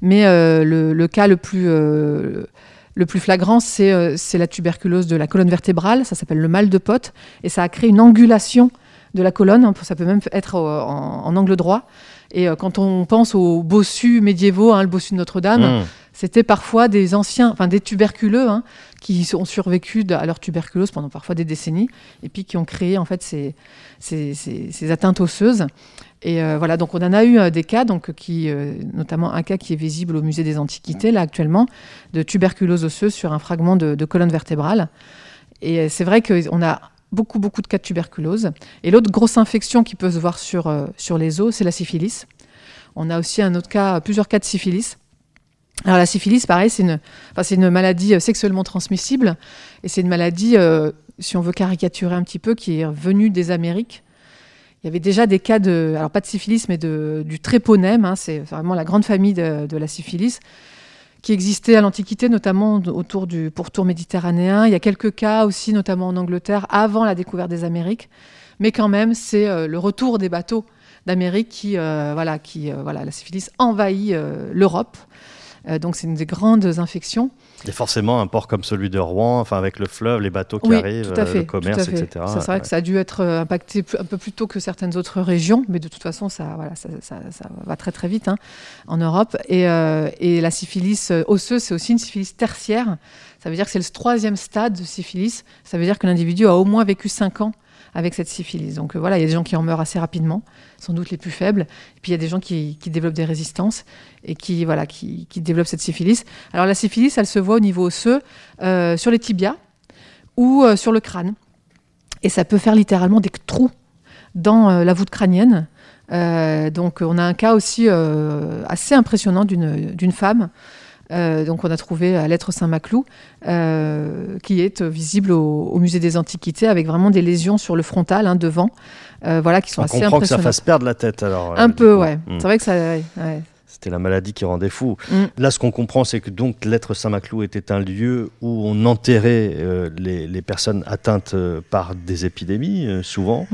[0.00, 6.04] mais le, cas le plus le plus flagrant, c'est la tuberculose de la colonne vertébrale,
[6.04, 8.70] ça s'appelle le mal de pote, et ça a créé une angulation
[9.14, 9.64] de la colonne.
[9.64, 11.86] Hein, ça peut même être en, angle droit.
[12.30, 15.84] Et euh, quand on pense aux bossus médiévaux, hein, le bossu de Notre-Dame, mmh.
[16.18, 18.64] C'était parfois des anciens, enfin des tuberculeux, hein,
[19.00, 21.88] qui ont survécu à leur tuberculose pendant parfois des décennies,
[22.24, 23.54] et puis qui ont créé en fait ces,
[24.00, 25.68] ces, atteintes osseuses.
[26.22, 29.32] Et euh, voilà, donc on en a eu euh, des cas, donc qui, euh, notamment
[29.32, 31.66] un cas qui est visible au musée des Antiquités là actuellement,
[32.14, 34.88] de tuberculose osseuse sur un fragment de, de colonne vertébrale.
[35.62, 36.80] Et c'est vrai qu'on a
[37.12, 38.50] beaucoup beaucoup de cas de tuberculose.
[38.82, 42.26] Et l'autre grosse infection qui peut se voir sur, sur les os, c'est la syphilis.
[42.96, 44.96] On a aussi un autre cas, plusieurs cas de syphilis.
[45.84, 49.36] Alors la syphilis, pareil, c'est une maladie euh, sexuellement transmissible
[49.84, 53.30] et c'est une maladie, euh, si on veut caricaturer un petit peu, qui est venue
[53.30, 54.02] des Amériques.
[54.82, 58.04] Il y avait déjà des cas de, alors pas de syphilis, mais de, du tréponème,
[58.04, 60.40] hein, c'est vraiment la grande famille de, la syphilis,
[61.22, 64.66] qui existait à l'Antiquité, notamment autour du pourtour méditerranéen.
[64.66, 68.08] Il y a quelques cas aussi, notamment en Angleterre, avant la découverte des Amériques.
[68.60, 70.64] Mais quand même, c'est euh, le retour des bateaux
[71.06, 74.14] d'Amérique qui, voilà, qui, voilà, la syphilis envahit
[74.52, 74.98] l'Europe.
[75.68, 77.30] Euh, donc c'est une des grandes infections.
[77.66, 80.72] Et forcément, un port comme celui de Rouen, enfin avec le fleuve, les bateaux qui
[80.74, 82.24] arrivent, euh, le commerce, etc.
[82.28, 84.96] C'est vrai que ça a dû être euh, impacté un peu plus tôt que certaines
[84.96, 87.16] autres régions, mais de toute façon, ça, voilà, ça,
[87.64, 88.36] va très très vite hein,
[88.86, 89.36] en Europe.
[89.48, 92.96] Et, et, la syphilis osseuse, c'est aussi une syphilis tertiaire.
[93.42, 95.44] Ça veut dire que c'est le troisième stade de syphilis.
[95.64, 97.52] Ça veut dire que l'individu a au moins vécu 5 ans
[97.94, 98.74] avec cette syphilis.
[98.74, 100.42] Donc euh, voilà, il y a des gens qui en meurent assez rapidement,
[100.78, 101.62] sans doute les plus faibles.
[101.96, 103.84] Et puis il y a des gens qui, développent des résistances
[104.24, 106.24] et qui, voilà, qui, développent cette syphilis.
[106.52, 108.20] Alors la syphilis, elle se voit au niveau osseux,
[108.62, 109.56] euh, sur les tibias
[110.36, 111.34] ou euh, sur le crâne.
[112.22, 113.70] Et ça peut faire littéralement des trous
[114.34, 115.66] dans la voûte crânienne.
[116.10, 120.50] donc on a un cas aussi assez impressionnant d'une femme
[121.10, 123.04] euh, donc on a trouvé à l'être Saint-Maclou,
[123.46, 128.26] euh, qui est visible au, musée des Antiquités, avec vraiment des lésions sur le frontal,
[128.26, 128.70] hein, devant,
[129.26, 130.22] euh, voilà, qui sont assez impressionnantes.
[130.22, 131.58] que ça fasse perdre la tête alors.
[131.58, 132.16] Un peu, ouais.
[132.26, 132.38] Hmm.
[132.38, 132.74] C'est vrai que ça.
[133.80, 134.96] C'était la maladie qui rendait fou.
[135.08, 135.24] Mm.
[135.38, 139.54] Là, ce qu'on comprend, c'est que donc l'être Saint-Maclou était un lieu où on enterrait
[139.56, 143.46] euh, les, personnes atteintes euh, par des épidémies, euh, souvent.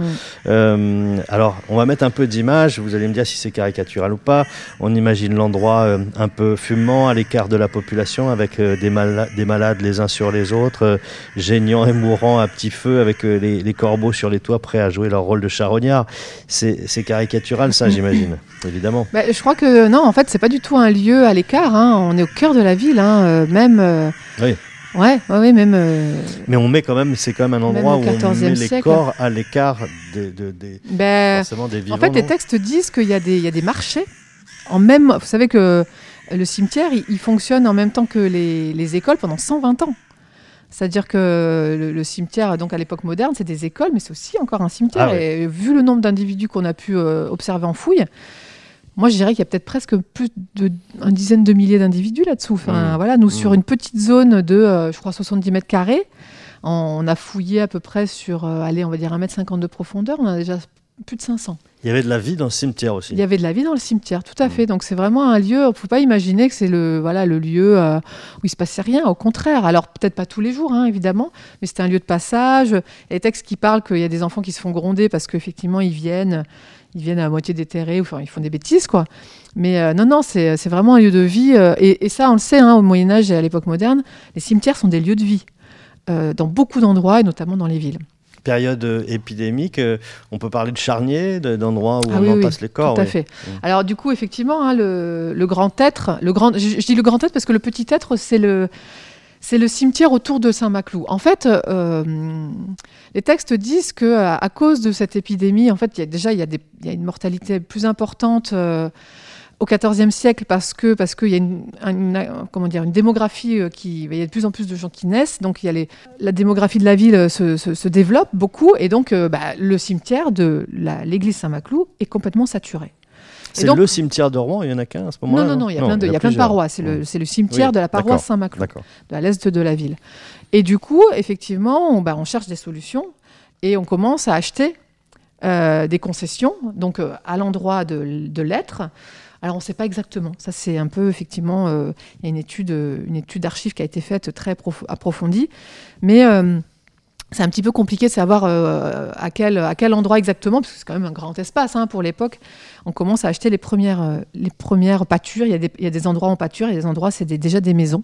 [0.46, 1.20] Mm.
[1.28, 2.78] alors, on va mettre un peu d'image.
[2.78, 4.46] Vous allez me dire si c'est caricatural ou pas.
[4.80, 9.82] On imagine l'endroit un peu fumant, à l'écart de la population, avec des, des, malades
[9.82, 10.98] les uns sur les autres,
[11.36, 15.10] geignant et mourant à petit feu, avec les, corbeaux sur les toits prêts à jouer
[15.10, 16.06] leur rôle de charognard.
[16.48, 19.06] C'est caricatural, ça, j'imagine, évidemment.
[19.12, 21.74] Bah, je crois que non, fait, c'est pas du tout un lieu à l'écart.
[21.74, 21.96] Hein.
[21.98, 23.24] On est au cœur de la ville, hein.
[23.24, 23.80] euh, même.
[23.80, 24.54] Euh, oui.
[24.94, 25.74] Ouais, ouais, même.
[25.74, 26.14] Euh,
[26.46, 29.12] Mais on met quand même, c'est quand même un endroit où on met les corps
[29.18, 29.78] à l'écart
[30.14, 30.32] des,
[30.88, 31.96] ben, des vivants.
[31.96, 34.04] En fait, les textes disent qu'il y, a des, y a des marchés.
[34.70, 35.84] En même, vous savez que
[36.30, 39.94] le cimetière, il, fonctionne en même temps que les, écoles pendant 120 ans.
[40.70, 44.62] C'est-à-dire que le, cimetière, donc à l'époque moderne, c'est des écoles, mais c'est aussi encore
[44.62, 45.08] un cimetière.
[45.10, 48.04] Ah Et vu le nombre d'individus qu'on a pu observer en fouille,
[48.96, 50.78] moi, je dirais qu'il y a peut-être presque plus d'une
[51.10, 52.54] dizaine de milliers d'individus là-dessous.
[52.54, 52.96] Enfin, mmh.
[52.96, 53.54] voilà, nous, sur mmh.
[53.54, 56.06] une petite zone de, euh, je crois, 70 mètres carrés,
[56.62, 59.60] on a fouillé à peu près sur, euh, allez, on va dire 1 mètre 50
[59.60, 60.58] de profondeur, on a déjà
[61.06, 61.58] plus de 500.
[61.82, 63.12] Il y avait de la vie dans le cimetière aussi.
[63.12, 64.50] Il y avait de la vie dans le cimetière, tout à mmh.
[64.50, 64.66] fait.
[64.66, 67.40] Donc c'est vraiment un lieu, on ne peut pas imaginer que c'est le, voilà, le
[67.40, 69.64] lieu euh, où il se passait rien, au contraire.
[69.64, 72.70] Alors peut-être pas tous les jours, hein, évidemment, mais c'était un lieu de passage.
[72.70, 72.74] Il
[73.10, 75.08] y a des textes qui parlent qu'il y a des enfants qui se font gronder
[75.08, 76.44] parce qu'effectivement ils viennent,
[76.94, 79.04] ils viennent à moitié déterrés, ou enfin, ils font des bêtises, quoi.
[79.56, 81.52] Mais euh, non, non, c'est vraiment un lieu de vie.
[81.54, 84.02] Euh, et, ça, on le sait, hein, au Moyen-Âge et à l'époque moderne,
[84.34, 85.44] les cimetières sont des lieux de vie,
[86.10, 87.98] euh, dans beaucoup d'endroits, et notamment dans les villes.
[88.44, 89.80] Période épidémique,
[90.30, 92.94] on peut parler de charniers, d'endroits où ah on en passe les corps.
[92.94, 93.22] Tout à fait.
[93.22, 93.50] Mmh.
[93.62, 97.24] Alors, du coup, effectivement, hein, le, grand être, le grand, je, je, dis le grand
[97.24, 98.68] être parce que le petit être, c'est le
[99.44, 101.04] c'est le cimetière autour de Saint-Maclou.
[101.06, 102.48] En fait, euh,
[103.14, 106.38] les textes disent que à, cause de cette épidémie, en fait, y a déjà il
[106.38, 108.88] y a, une mortalité plus importante euh,
[109.60, 113.68] au XIVe siècle parce que parce qu'il y a une, comment dire une démographie euh,
[113.68, 116.78] qui il y a de plus en plus de gens qui naissent, donc la démographie
[116.78, 120.66] de la ville se, développe beaucoup et donc bah, le cimetière de
[121.04, 122.94] l'église Saint-Maclou est complètement saturé.
[123.54, 125.56] C'est le cimetière de Rouen, il y en a qu'un à ce moment-là Non, non,
[125.56, 126.68] non, il y a, plein, de, y a plein de parois.
[126.68, 128.66] C'est le, le, cimetière de la paroisse Saint-Maclou,
[129.10, 129.96] de l'est de la ville.
[130.52, 133.06] Et du coup, effectivement, on, bah, on, cherche des solutions
[133.62, 134.76] et on commence à acheter
[135.44, 138.82] euh, des concessions, donc euh, à l'endroit de, de l'être.
[139.42, 140.32] Alors on ne sait pas exactement.
[140.38, 143.82] Ça c'est un peu effectivement, euh, il y a une étude, une étude d'archives qui
[143.82, 144.56] a été faite très
[144.88, 145.50] approfondie,
[146.00, 146.24] mais
[147.34, 149.58] c'est un petit peu compliqué de savoir euh, à, quel,
[149.94, 152.40] endroit exactement, parce que c'est quand même un grand espace hein, pour l'époque.
[152.86, 155.46] On commence à acheter les premières, euh, pâtures.
[155.46, 157.60] Il y, a des, des, endroits en pâture, il y a des endroits, c'est déjà
[157.60, 158.02] des maisons.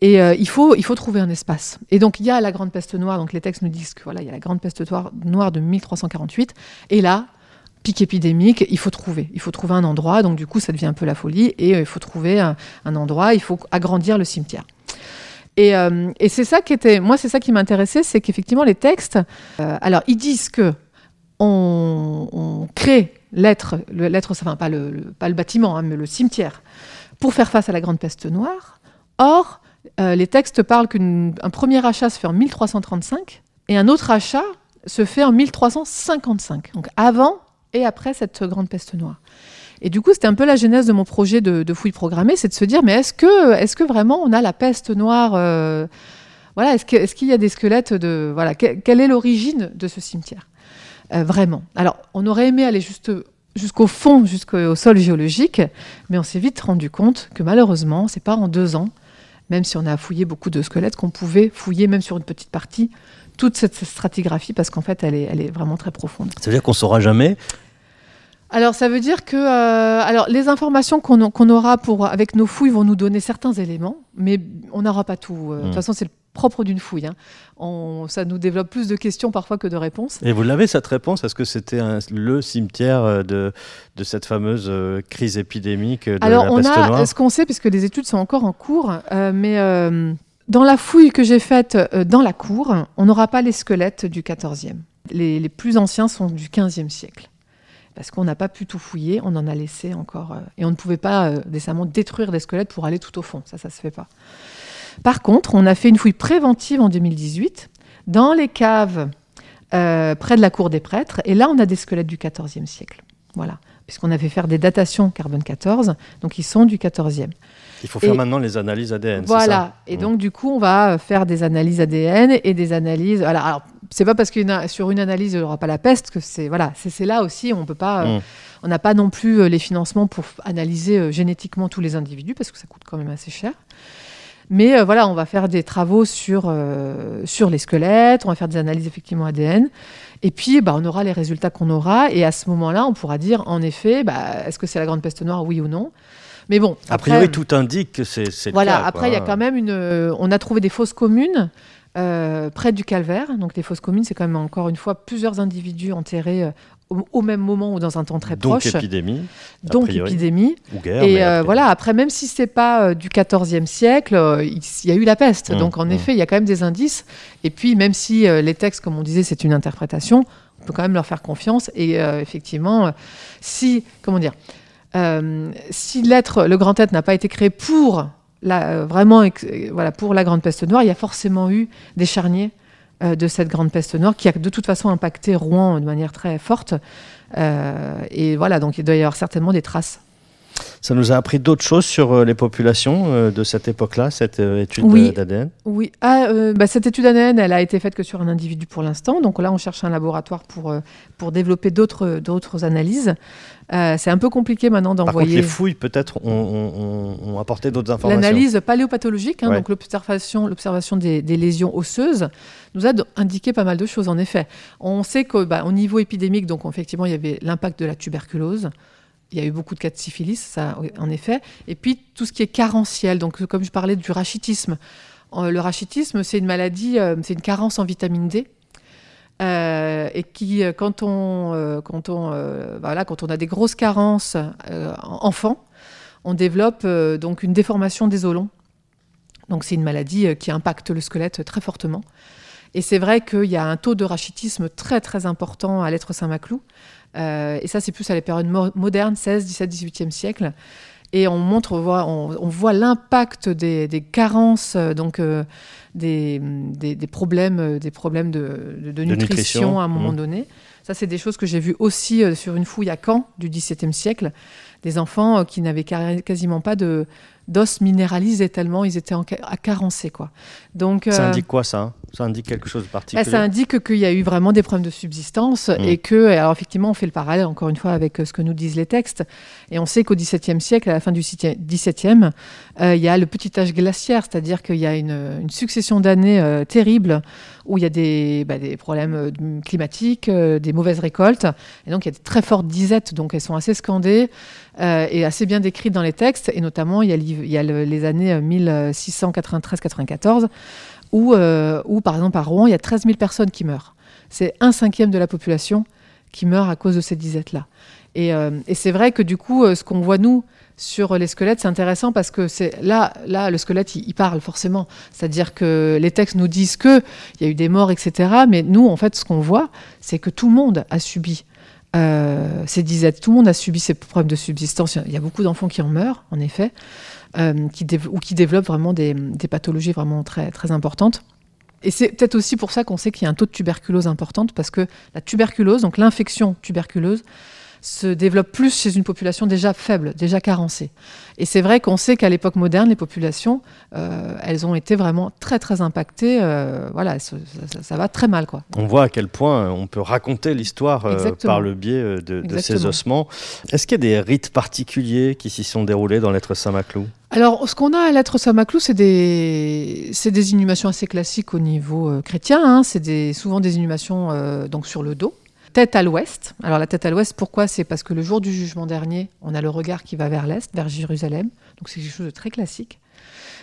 [0.00, 1.78] Et euh, il, faut, trouver un espace.
[1.90, 3.18] Et donc, il y a la Grande Peste Noire.
[3.18, 4.84] Donc, les textes nous disent que voilà, il y a la Grande Peste
[5.24, 6.54] Noire de 1348.
[6.90, 7.26] Et là,
[7.82, 9.30] pic épidémique, il faut trouver.
[9.32, 11.70] Il faut trouver un endroit, donc du coup, ça devient un peu la folie, et
[11.70, 14.64] il faut trouver un, endroit, il faut agrandir le cimetière.
[15.56, 15.72] Et,
[16.28, 19.18] c'est ça qui était, moi, c'est ça qui m'intéressait, c'est qu'effectivement, les textes,
[19.58, 20.74] alors, ils disent que
[21.38, 26.62] on, crée l'être, l'être, enfin, pas le, pas le bâtiment, hein, mais le cimetière,
[27.20, 28.80] pour faire face à la grande peste noire.
[29.18, 29.60] Or,
[29.98, 34.44] les textes parlent qu'un premier achat se fait en 1335 et un autre achat
[34.86, 37.38] se fait en 1355, donc avant
[37.72, 39.20] et après cette grande peste noire.
[39.82, 42.36] Et du coup, c'était un peu la genèse de mon projet de, de fouille programmée,
[42.36, 45.32] c'est de se dire, mais est-ce que, est que vraiment on a la peste noire
[45.34, 45.86] euh,
[46.54, 50.48] Voilà, est-ce qu'il y a des squelettes de voilà Quelle est l'origine de ce cimetière
[51.12, 51.62] euh, Vraiment?
[51.74, 53.10] Alors, on aurait aimé aller juste
[53.54, 55.62] jusqu'au fond, jusqu'au sol géologique,
[56.10, 58.90] mais on s'est vite rendu compte que malheureusement, c'est pas en deux ans,
[59.50, 62.50] même si on a fouillé beaucoup de squelettes, qu'on pouvait fouiller même sur une petite
[62.50, 62.90] partie
[63.36, 66.30] toute cette stratigraphie parce qu'en fait, elle est, vraiment très profonde.
[66.40, 67.36] Ça veut dire qu'on saura jamais
[68.50, 72.70] alors, ça veut dire que euh, alors, les informations qu'on aura pour, avec nos fouilles
[72.70, 74.40] vont nous donner certains éléments, mais
[74.72, 75.52] on n'aura pas tout.
[75.52, 75.74] Euh, de toute hmm.
[75.74, 77.06] façon, c'est le propre d'une fouille.
[77.06, 78.06] Hein.
[78.08, 80.20] ça nous développe plus de questions parfois que de réponses.
[80.22, 81.24] Et vous l'avez cette réponse?
[81.24, 81.80] Est-ce que c'était
[82.10, 83.52] le cimetière euh, de,
[83.96, 84.70] de cette fameuse
[85.08, 88.44] crise épidémique de Alors, la on a ce qu'on sait, puisque les études sont encore
[88.44, 89.56] en cours, mais
[90.48, 94.22] dans la fouille que j'ai faite dans la cour, on n'aura pas les squelettes du
[94.22, 94.76] XIVe.
[95.10, 97.28] Les, les plus anciens sont du XVe siècle.
[97.96, 100.32] Parce qu'on n'a pas pu tout fouiller, on en a laissé encore.
[100.32, 103.22] Euh, et on ne pouvait pas euh, décemment détruire des squelettes pour aller tout au
[103.22, 103.42] fond.
[103.46, 104.06] Ça, ça se fait pas.
[105.02, 107.70] Par contre, on a fait une fouille préventive en 2018
[108.06, 109.08] dans les caves
[109.70, 111.20] près de la cour des prêtres.
[111.24, 113.02] Et là, on a des squelettes du XIVe siècle.
[113.34, 113.58] Voilà.
[113.86, 117.28] Puisqu'on avait fait des datations carbone 14, donc ils sont du XIVe.
[117.84, 119.24] Il faut faire maintenant les analyses ADN.
[119.26, 119.74] Voilà.
[119.86, 120.00] et mmh.
[120.00, 123.22] donc, du coup, on va faire des analyses ADN et des analyses.
[123.22, 126.10] Alors, alors c'est pas parce que sur une analyse, il n'y aura pas la peste
[126.10, 126.48] que c'est.
[126.48, 126.72] Voilà.
[126.76, 128.04] C'est là aussi, on peut pas.
[128.04, 128.22] Euh, mmh.
[128.62, 132.34] on n'a pas non plus euh, les financements pour analyser euh, génétiquement tous les individus
[132.34, 133.52] parce que ça coûte quand même assez cher.
[134.48, 136.54] Mais voilà, on va faire des travaux sur,
[137.24, 139.68] sur les squelettes, on va faire des analyses effectivement ADN.
[140.22, 142.12] Et puis, bah, on aura les résultats qu'on aura.
[142.12, 145.02] Et à ce moment-là, on pourra dire, en effet, bah, est-ce que c'est la grande
[145.02, 145.90] peste noire, oui ou non
[146.48, 146.76] mais bon.
[146.88, 150.14] A priori, tout indique que c'est le Voilà, après, il y a quand même une.
[150.18, 151.50] On a trouvé des fosses communes.
[151.96, 153.36] Euh, près du calvaire.
[153.38, 156.50] Donc les fosses communes, c'est quand même encore une fois plusieurs individus enterrés euh,
[157.12, 158.74] au, même moment ou dans un temps très donc proche.
[158.74, 159.22] Épidémie,
[159.64, 160.56] donc épidémie.
[160.74, 161.02] Ou guerre.
[161.02, 165.16] Et voilà, après, même si c'est pas du XIVe siècle, il y a eu la
[165.16, 165.50] peste.
[165.50, 165.92] Mmh, donc en mmh.
[165.92, 167.06] effet, il y a quand même des indices.
[167.42, 170.24] Et puis, même si les textes, comme on disait, c'est une interprétation,
[170.60, 171.70] on peut quand même leur faire confiance.
[171.74, 172.92] Et effectivement,
[173.40, 174.32] si, comment dire,
[174.96, 178.08] euh, si l'être, le grand être n'a pas été créé pour
[178.46, 179.24] euh, vraiment
[179.72, 182.50] voilà, pour la grande peste noire, il y a forcément eu des charniers
[183.02, 186.12] euh, de cette grande peste noire qui a de toute façon impacté Rouen de manière
[186.12, 186.74] très forte.
[187.36, 190.00] et voilà, donc il doit y avoir certainement des traces.
[190.80, 195.50] Ça nous a appris d'autres choses sur les populations de cette époque-là, cette étude d'ADN
[195.64, 198.82] Oui, ah, bah, cette étude d'ADN, elle a été faite que sur un individu pour
[198.82, 199.20] l'instant.
[199.20, 200.74] Donc là, on cherche un laboratoire pour,
[201.18, 203.14] pour développer d'autres analyses.
[203.72, 205.34] Euh, c'est un peu compliqué maintenant d'envoyer.
[205.34, 208.20] Par les fouilles peut-être ont, apporté d'autres informations.
[208.20, 212.28] L'analyse paléopathologique, hein, donc l'observation, l'observation des, lésions osseuses,
[212.74, 214.08] nous a indiqué pas mal de choses.
[214.08, 214.46] En effet,
[214.80, 218.70] on sait qu'au bah, niveau épidémique, donc effectivement, il y avait l'impact de la tuberculose.
[219.32, 221.40] Il y a eu beaucoup de cas de syphilis, ça, en effet.
[221.66, 224.78] Et puis tout ce qui est carentiel, donc comme je parlais du rachitisme.
[225.34, 228.46] Euh, le rachitisme, c'est une maladie, euh, c'est une carence en vitamine D
[229.42, 232.30] euh, et qui, euh, quand on, euh, quand, on,
[232.80, 234.36] voilà, quand on a des grosses carences
[235.02, 235.64] enfants,
[236.24, 238.48] on développe donc une déformation des os longs.
[239.48, 242.02] Donc c'est une maladie qui impacte le squelette très fortement.
[242.74, 246.12] Et c'est vrai qu'il y a un taux de rachitisme très très important à l'être
[246.12, 246.60] Saint-Maclou.
[247.16, 250.52] Et ça, c'est plus à la période moderne, 16, 17, 18e siècle.
[251.12, 255.20] Et on montre, on voit, on, voit l'impact des, des, carences, donc
[255.94, 260.16] des, des, problèmes, des problèmes de, de, nutrition, à un moment mmh.
[260.16, 260.48] donné.
[260.86, 263.48] Ça, c'est des choses que j'ai vues aussi euh, sur une fouille à Caen du
[263.48, 264.30] XVIIe siècle.
[264.84, 267.06] Des enfants euh, qui n'avaient quasiment pas de,
[267.48, 270.10] d'os minéralisés tellement ils étaient en, à carencer.
[270.10, 270.30] Quoi.
[270.76, 273.84] Donc, ça euh, indique quoi ça Ça indique quelque chose de particulier bah, Ça indique
[273.84, 275.84] qu'il y a eu vraiment des problèmes de subsistance mmh.
[275.84, 278.54] et que, alors effectivement, on fait le parallèle encore une fois avec ce que nous
[278.54, 279.24] disent les textes.
[279.70, 282.30] Et on sait qu'au XVIIe siècle, à la fin du XVIIe,
[282.80, 286.40] euh, il y a le petit âge glaciaire, c'est-à-dire qu'il y a une, succession d'années
[286.40, 287.20] euh, terribles
[287.66, 289.32] où il y a des, bah, des problèmes
[289.64, 291.46] climatiques, des mauvaises récoltes.
[291.86, 294.30] Et donc, il y a des très fortes disettes, donc elles sont assez scandées
[294.78, 296.50] et assez bien décrites dans les textes.
[296.54, 300.46] Et notamment, il y a il y a les années 1693-94, euh,
[301.12, 303.94] euh, où, par exemple, à Rouen, il y a 13 000 personnes qui meurent.
[304.28, 305.84] C'est un cinquième de la population
[306.32, 307.66] qui meurent à cause de ces disettes-là.
[308.14, 308.30] Et,
[308.66, 310.42] et c'est vrai que du coup, ce qu'on voit nous
[310.76, 312.46] sur les squelettes, c'est intéressant parce que
[312.82, 313.12] là,
[313.50, 314.88] le squelette, il, parle forcément.
[315.12, 317.02] C'est-à-dire que les textes nous disent que
[317.38, 318.44] il y a eu des morts, etc.
[318.48, 321.44] Mais nous, en fait, ce qu'on voit, c'est que tout le monde a subi
[321.94, 323.20] euh, ces disettes.
[323.20, 324.98] Tout le monde a subi ces problèmes de subsistance.
[325.06, 327.25] Il y a beaucoup d'enfants qui en meurent, en effet, euh,
[327.72, 331.22] qui ou qui développent vraiment des, des, pathologies vraiment très, très importantes.
[331.82, 334.06] Et c'est peut-être aussi pour ça qu'on sait qu'il y a un taux de tuberculose
[334.06, 337.22] importante, parce que la tuberculose, donc l'infection tuberculeuse,
[337.80, 340.90] se développe plus chez une population déjà faible, déjà carencée.
[341.38, 343.60] Et c'est vrai qu'on sait qu'à l'époque moderne, les populations,
[343.94, 346.38] euh, elles ont été vraiment très très impactées.
[346.40, 348.62] Euh, voilà, ça, va très mal, quoi.
[348.76, 352.86] On voit à quel point on peut raconter l'histoire euh, par le biais de, ces
[352.86, 353.28] ossements.
[353.70, 357.06] Est-ce qu'il y a des rites particuliers qui s'y sont déroulés dans l'être Saint-Maclou?
[357.30, 362.22] Alors, ce qu'on a à l'être Saint-Maclou, c'est des, des inhumations assez classiques au niveau
[362.22, 362.60] chrétien.
[362.64, 362.82] Hein.
[362.82, 365.34] C'est souvent des inhumations donc sur le dos,
[365.76, 366.54] tête à l'ouest.
[366.62, 367.66] Alors la tête à l'ouest, pourquoi?
[367.66, 370.46] C'est parce que le jour du jugement dernier, on a le regard qui va vers
[370.46, 371.50] l'est, vers Jérusalem.
[371.76, 372.98] Donc c'est quelque chose de très classique.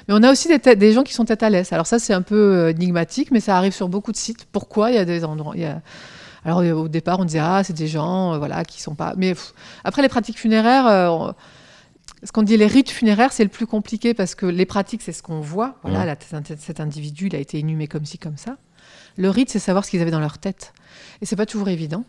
[0.08, 1.74] Mais on a aussi des, des gens qui sont tête à l'est.
[1.74, 4.46] Alors ça, c'est un peu euh, énigmatique, mais ça arrive sur beaucoup de sites.
[4.52, 4.92] Pourquoi?
[4.92, 5.54] Il y a des endroits.
[5.56, 5.82] Il y a...
[6.46, 9.16] Alors au départ, on disait ah c'est des gens, euh, voilà, qui sont pas.
[9.18, 9.34] Mais
[9.84, 10.86] après les pratiques funéraires.
[10.86, 11.32] Euh,
[12.24, 15.14] ce qu'on dit les rites funéraires, c'est le plus compliqué parce que les pratiques, c'est
[15.14, 15.80] ce qu'on voit.
[15.84, 16.16] Voilà,
[16.60, 18.58] cet individu, il a été inhumé comme ci, comme ça.
[19.18, 20.74] Le rite, c'est savoir ce qu'ils avaient dans leur tête.
[21.22, 22.04] Et c'est pas toujours évident.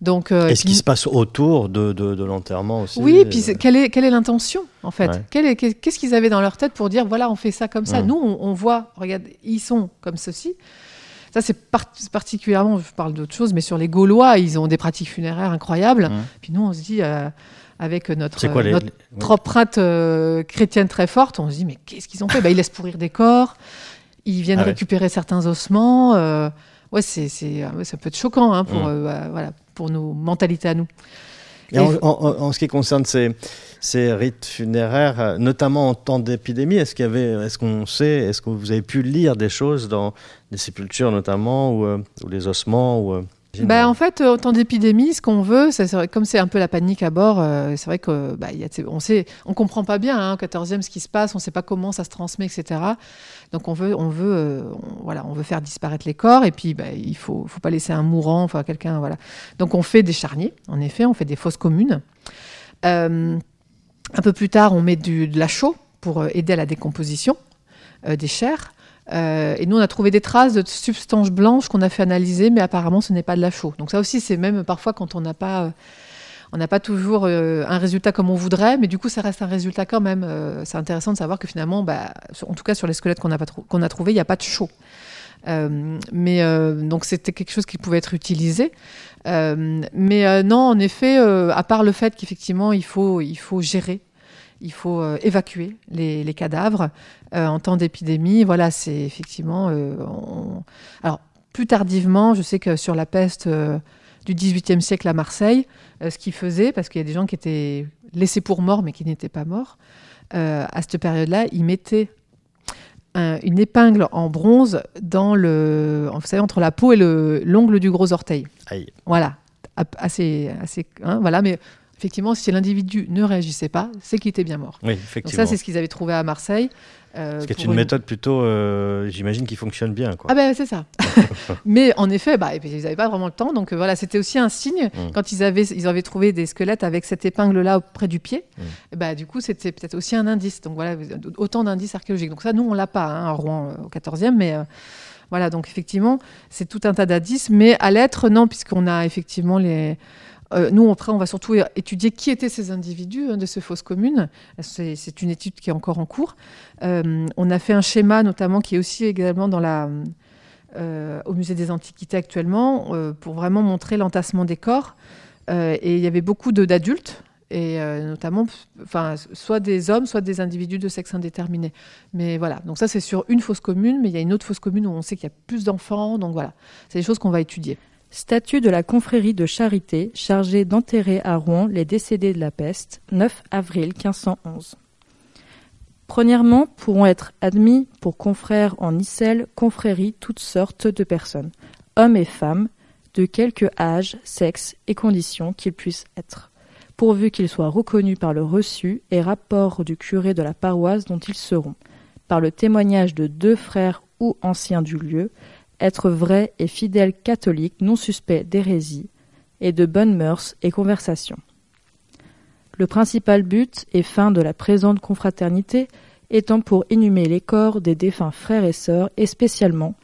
[0.00, 3.42] Donc, euh, et ce qui se passe autour de, de, l'enterrement aussi Oui, et puis
[3.58, 7.06] quelle est, quelle est l'intention, en fait Qu'est-ce qu'ils avaient dans leur tête pour dire,
[7.06, 10.54] voilà, on fait ça comme ça Nous, on, voit, regarde, ils sont comme ceci.
[11.32, 11.56] Ça, c'est
[12.10, 16.10] particulièrement, je parle d'autre chose, mais sur les Gaulois, ils ont des pratiques funéraires incroyables.
[16.40, 17.28] Puis nous, on se dit, euh,
[17.78, 18.46] avec notre,
[19.12, 22.40] notre empreinte euh, chrétienne très forte, on se dit, mais qu'est-ce qu'ils ont fait?
[22.40, 23.56] Bah, Ils laissent pourrir des corps.
[24.26, 26.14] Ils viennent ah récupérer certains ossements.
[26.14, 26.48] Euh,
[26.92, 28.88] ouais, c'est, ça peut être choquant hein, pour, mm.
[28.88, 30.86] euh, bah, voilà, pour nos mentalités à nous.
[31.72, 33.34] Et en, ce qui concerne ces,
[33.80, 38.18] ces rites funéraires, euh, notamment en temps d'épidémie, est-ce qu'il y avait, est-ce qu'on sait,
[38.18, 40.14] est-ce que vous avez pu lire des choses dans
[40.52, 43.24] des sépultures notamment, ou, ou les ossements ou,
[43.62, 46.68] bah, en fait, au temps d'épidémie, ce qu'on veut, c'est comme c'est un peu la
[46.68, 49.98] panique à bord, euh, c'est vrai que bah, y a, on sait, on comprend pas
[49.98, 52.46] bien hein, au 14e ce qui se passe, on sait pas comment ça se transmet,
[52.46, 52.80] etc.
[53.52, 54.62] Donc on veut, on veut, euh,
[55.02, 57.92] voilà, on veut faire disparaître les corps et puis bah, il faut, faut pas laisser
[57.92, 59.16] un mourant, enfin quelqu'un, voilà.
[59.58, 62.00] Donc on fait des charniers, en effet, on fait des fosses communes.
[62.84, 63.38] Euh,
[64.12, 67.36] un peu plus tard, on met du, de la chaux pour aider à la décomposition
[68.06, 68.73] des chairs.
[69.12, 72.50] Euh, et nous, on a trouvé des traces de substances blanches qu'on a fait analyser,
[72.50, 73.74] mais apparemment, ce n'est pas de la chaux.
[73.78, 75.64] Donc ça aussi, c'est même parfois quand on n'a pas...
[75.64, 75.70] Euh,
[76.56, 79.46] on pas toujours euh, un résultat comme on voudrait, mais du coup, ça reste un
[79.46, 80.24] résultat quand même.
[80.64, 82.14] c'est intéressant de savoir que finalement, bah,
[82.46, 83.38] en tout cas sur les squelettes qu'on a,
[83.68, 84.70] qu'on a trouvés, il n'y a pas de chaux.
[86.12, 88.70] mais donc c'était quelque chose qui pouvait être utilisé.
[89.24, 94.00] mais non, en effet, à part le fait qu'effectivement, il faut, il faut gérer
[94.60, 96.90] il faut euh, évacuer les, cadavres
[97.34, 98.44] euh, en temps d'épidémie.
[98.44, 99.68] Voilà, c'est effectivement.
[99.70, 99.96] Euh,
[101.02, 101.20] alors,
[101.52, 103.48] plus tardivement, je sais que sur la peste
[104.26, 105.66] du XVIIIe siècle à Marseille,
[106.00, 108.90] ce qu'ils faisaient, parce qu'il y a des gens qui étaient laissés pour morts mais
[108.90, 109.78] qui n'étaient pas morts,
[110.30, 112.10] à cette période-là, ils mettaient
[113.14, 118.12] une épingle en bronze dans le, vous savez, entre la peau et l'ongle du gros
[118.12, 118.48] orteil.
[119.06, 119.36] Voilà,
[119.96, 121.60] assez, assez, hein, voilà, mais
[121.98, 124.78] effectivement, si l'individu ne réagissait pas, c'est qu'il était bien mort.
[124.82, 125.30] Oui, effectivement.
[125.30, 126.70] Donc ça, c'est ce qu'ils avaient trouvé à Marseille.
[127.16, 130.16] Euh, Ce qui est une, méthode plutôt, euh, j'imagine, qui fonctionne bien.
[130.16, 130.30] Quoi.
[130.30, 130.84] Ah ben c'est ça.
[131.64, 133.52] Mais en effet, bah, ils n'avaient pas vraiment le temps.
[133.52, 135.12] Donc euh, voilà, c'était aussi un signe mm.
[135.14, 138.44] quand ils avaient, ils avaient trouvé des squelettes avec cette épingle-là auprès du pied.
[138.58, 138.96] Mm.
[138.96, 140.60] Bah, du coup, c'était peut-être aussi un indice.
[140.60, 140.96] Donc voilà,
[141.36, 142.30] autant d'indices archéologiques.
[142.30, 144.56] Donc ça, nous, on l'a pas hein, à Rouen au 14e, mais
[145.30, 146.18] voilà, donc effectivement,
[146.50, 147.48] c'est tout un tas d'indices.
[147.48, 149.98] Mais à l'être, non, puisqu'on a effectivement les
[150.52, 153.82] euh, nous, après, on va surtout étudier qui étaient ces individus hein, de ces fosses
[153.82, 154.28] communes.
[154.60, 156.36] C'est une étude qui est encore en cours.
[156.82, 159.62] Euh, on a fait un schéma, notamment, qui est aussi également dans
[160.76, 164.96] euh, au Musée des Antiquités actuellement, pour vraiment montrer l'entassement des corps.
[165.48, 168.46] et il y avait beaucoup d'adultes, et notamment,
[169.32, 171.72] soit des hommes, soit des individus de sexe indéterminé.
[172.12, 174.44] Mais voilà, donc ça c'est sur une fosse commune, mais il y a une autre
[174.44, 176.52] fosse commune où on sait qu'il y a plus d'enfants, donc voilà,
[176.88, 177.78] c'est des choses qu'on va étudier.
[178.16, 183.02] Statut de la confrérie de charité chargée d'enterrer à Rouen les décédés de la peste,
[183.10, 184.76] 9 avril 1511.
[186.06, 191.50] Premièrement, pourront être admis pour confrères en Icelle, confrérie toutes sortes de personnes,
[191.96, 192.68] hommes et femmes,
[193.14, 196.52] de quelque âge, sexe et conditions qu'ils puissent être,
[196.96, 201.18] pourvu qu'ils soient reconnus par le reçu et rapport du curé de la paroisse dont
[201.18, 201.74] ils seront,
[202.28, 205.32] par le témoignage de deux frères ou anciens du lieu,
[205.80, 209.08] être vrai et fidèle catholique non suspect d'hérésie,
[209.60, 211.36] et de bonnes mœurs et conversation.
[212.76, 215.88] Le principal but et fin de la présente confraternité
[216.30, 219.94] étant pour inhumer les corps des défunts frères et sœurs et spécialement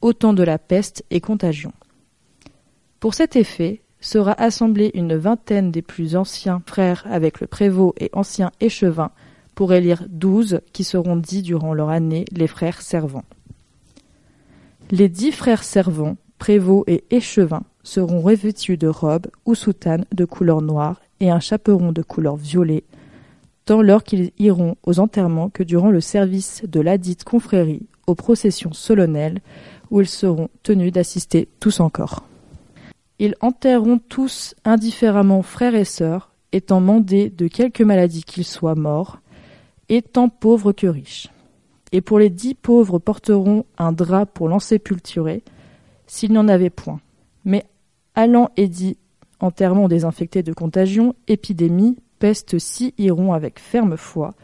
[0.00, 1.72] au temps de la peste et contagion.
[3.00, 8.10] Pour cet effet, sera assemblée une vingtaine des plus anciens frères avec le prévôt et
[8.12, 9.10] ancien échevin
[9.54, 13.24] pour élire douze qui seront dits durant leur année les frères servants.
[14.92, 20.62] Les dix frères servants, prévôt et échevin, seront revêtus de robes ou soutanes de couleur
[20.62, 22.82] noire et un chaperon de couleur violet,
[23.66, 28.72] tant lors qu'ils iront aux enterrements que durant le service de ladite confrérie aux processions
[28.72, 29.38] solennelles
[29.92, 32.24] où ils seront tenus d'assister tous encore.
[33.20, 39.20] Ils enterreront tous indifféremment frères et sœurs, étant mandés de quelque maladie qu'ils soient morts,
[39.88, 41.28] étant pauvres que riches.
[41.92, 45.42] Et pour les dix pauvres porteront un drap pour l'ensépulturer,
[46.06, 47.00] s'il n'y en avait point.
[47.44, 47.64] Mais
[48.14, 48.96] allant et dit
[49.40, 54.34] enterrement désinfecté de contagion, épidémie, peste si iront avec ferme foi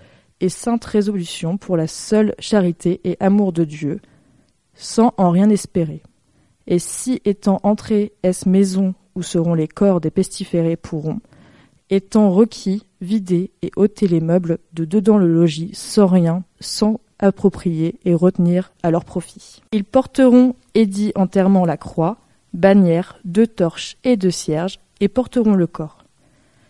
[0.40, 4.01] et sainte résolution pour la seule charité et amour de Dieu,
[4.74, 6.03] sans en rien espérer.
[6.66, 11.20] Et si étant entrés est-ce maison où seront les corps des pestiférés pourront,
[11.90, 17.98] étant requis, vider et ôter les meubles de dedans le logis sans rien, sans approprier
[18.04, 19.62] et retenir à leur profit.
[19.72, 22.18] Ils porteront, édit enterrement la croix,
[22.52, 26.04] bannière, deux torches et deux cierges, et porteront le corps.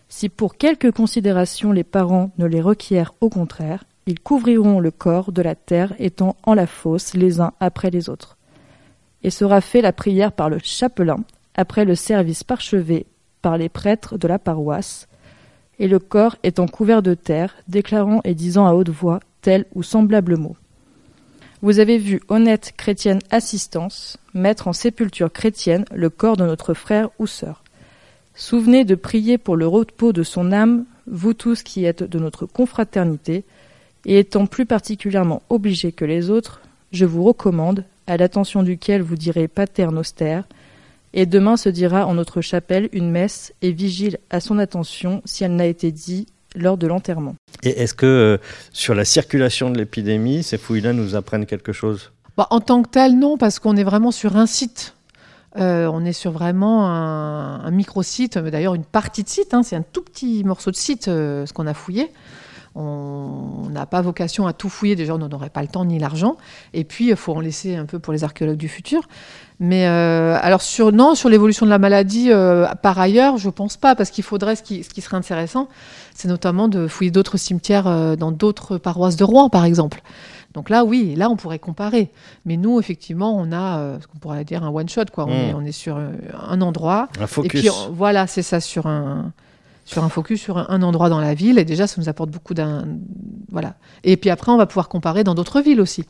[0.09, 5.31] Si pour quelque considération les parents ne les requièrent au contraire, ils couvriront le corps
[5.31, 8.37] de la terre étant en la fosse les uns après les autres
[9.23, 11.19] et sera fait la prière par le chapelain,
[11.55, 13.07] après le service parchevé
[13.41, 15.07] par les prêtres de la paroisse,
[15.79, 19.83] et le corps étant couvert de terre, déclarant et disant à haute voix tel ou
[19.83, 20.55] semblable mot.
[21.61, 27.09] Vous avez vu, honnête chrétienne assistance, mettre en sépulture chrétienne le corps de notre frère
[27.17, 27.63] ou sœur.
[28.35, 32.45] Souvenez de prier pour le repos de son âme, vous tous qui êtes de notre
[32.45, 33.43] confraternité,
[34.05, 36.61] et étant plus particulièrement obligés que les autres,
[36.91, 40.41] je vous recommande, à l'attention duquel vous direz pater noster,
[41.13, 45.43] et demain se dira en notre chapelle une messe et vigile à son attention si
[45.43, 47.35] elle n'a été dite lors de l'enterrement.
[47.63, 48.37] Et est-ce que euh,
[48.71, 52.11] sur la circulation de l'épidémie, ces fouilles-là nous apprennent quelque chose?
[52.35, 54.93] Bah, En tant que tel, non, parce qu'on est vraiment sur un site.
[55.57, 59.81] Euh, on est sur vraiment un, micro-site, d'ailleurs une partie de site, hein, c'est un
[59.81, 62.11] tout petit morceau de site, euh, ce qu'on a fouillé.
[62.75, 65.97] On n'a pas vocation à tout fouiller, déjà on n'en aurait pas le temps ni
[65.97, 66.37] l'argent.
[66.73, 69.01] Et puis il faut en laisser un peu pour les archéologues du futur.
[69.59, 73.75] Mais euh, alors sur non, sur l'évolution de la maladie, euh, par ailleurs, je pense
[73.75, 75.67] pas, parce qu'il faudrait ce qui, ce qui, serait intéressant,
[76.13, 80.01] c'est notamment de fouiller d'autres cimetières euh, dans d'autres paroisses de Rouen, par exemple.
[80.53, 82.11] Donc là, oui, là on pourrait comparer.
[82.45, 85.25] Mais nous, effectivement, on a ce qu'on pourrait dire un one shot, quoi.
[85.25, 85.49] On, hmm.
[85.49, 87.09] est, on est sur un endroit.
[87.19, 87.65] Un focus.
[87.65, 89.31] Et puis voilà, c'est ça sur un
[89.87, 91.57] sur un focus sur un, endroit dans la ville.
[91.57, 92.85] Et déjà, ça nous apporte beaucoup d'un.
[93.49, 93.75] Voilà.
[94.03, 96.03] Et puis après, on va pouvoir comparer dans d'autres villes aussi.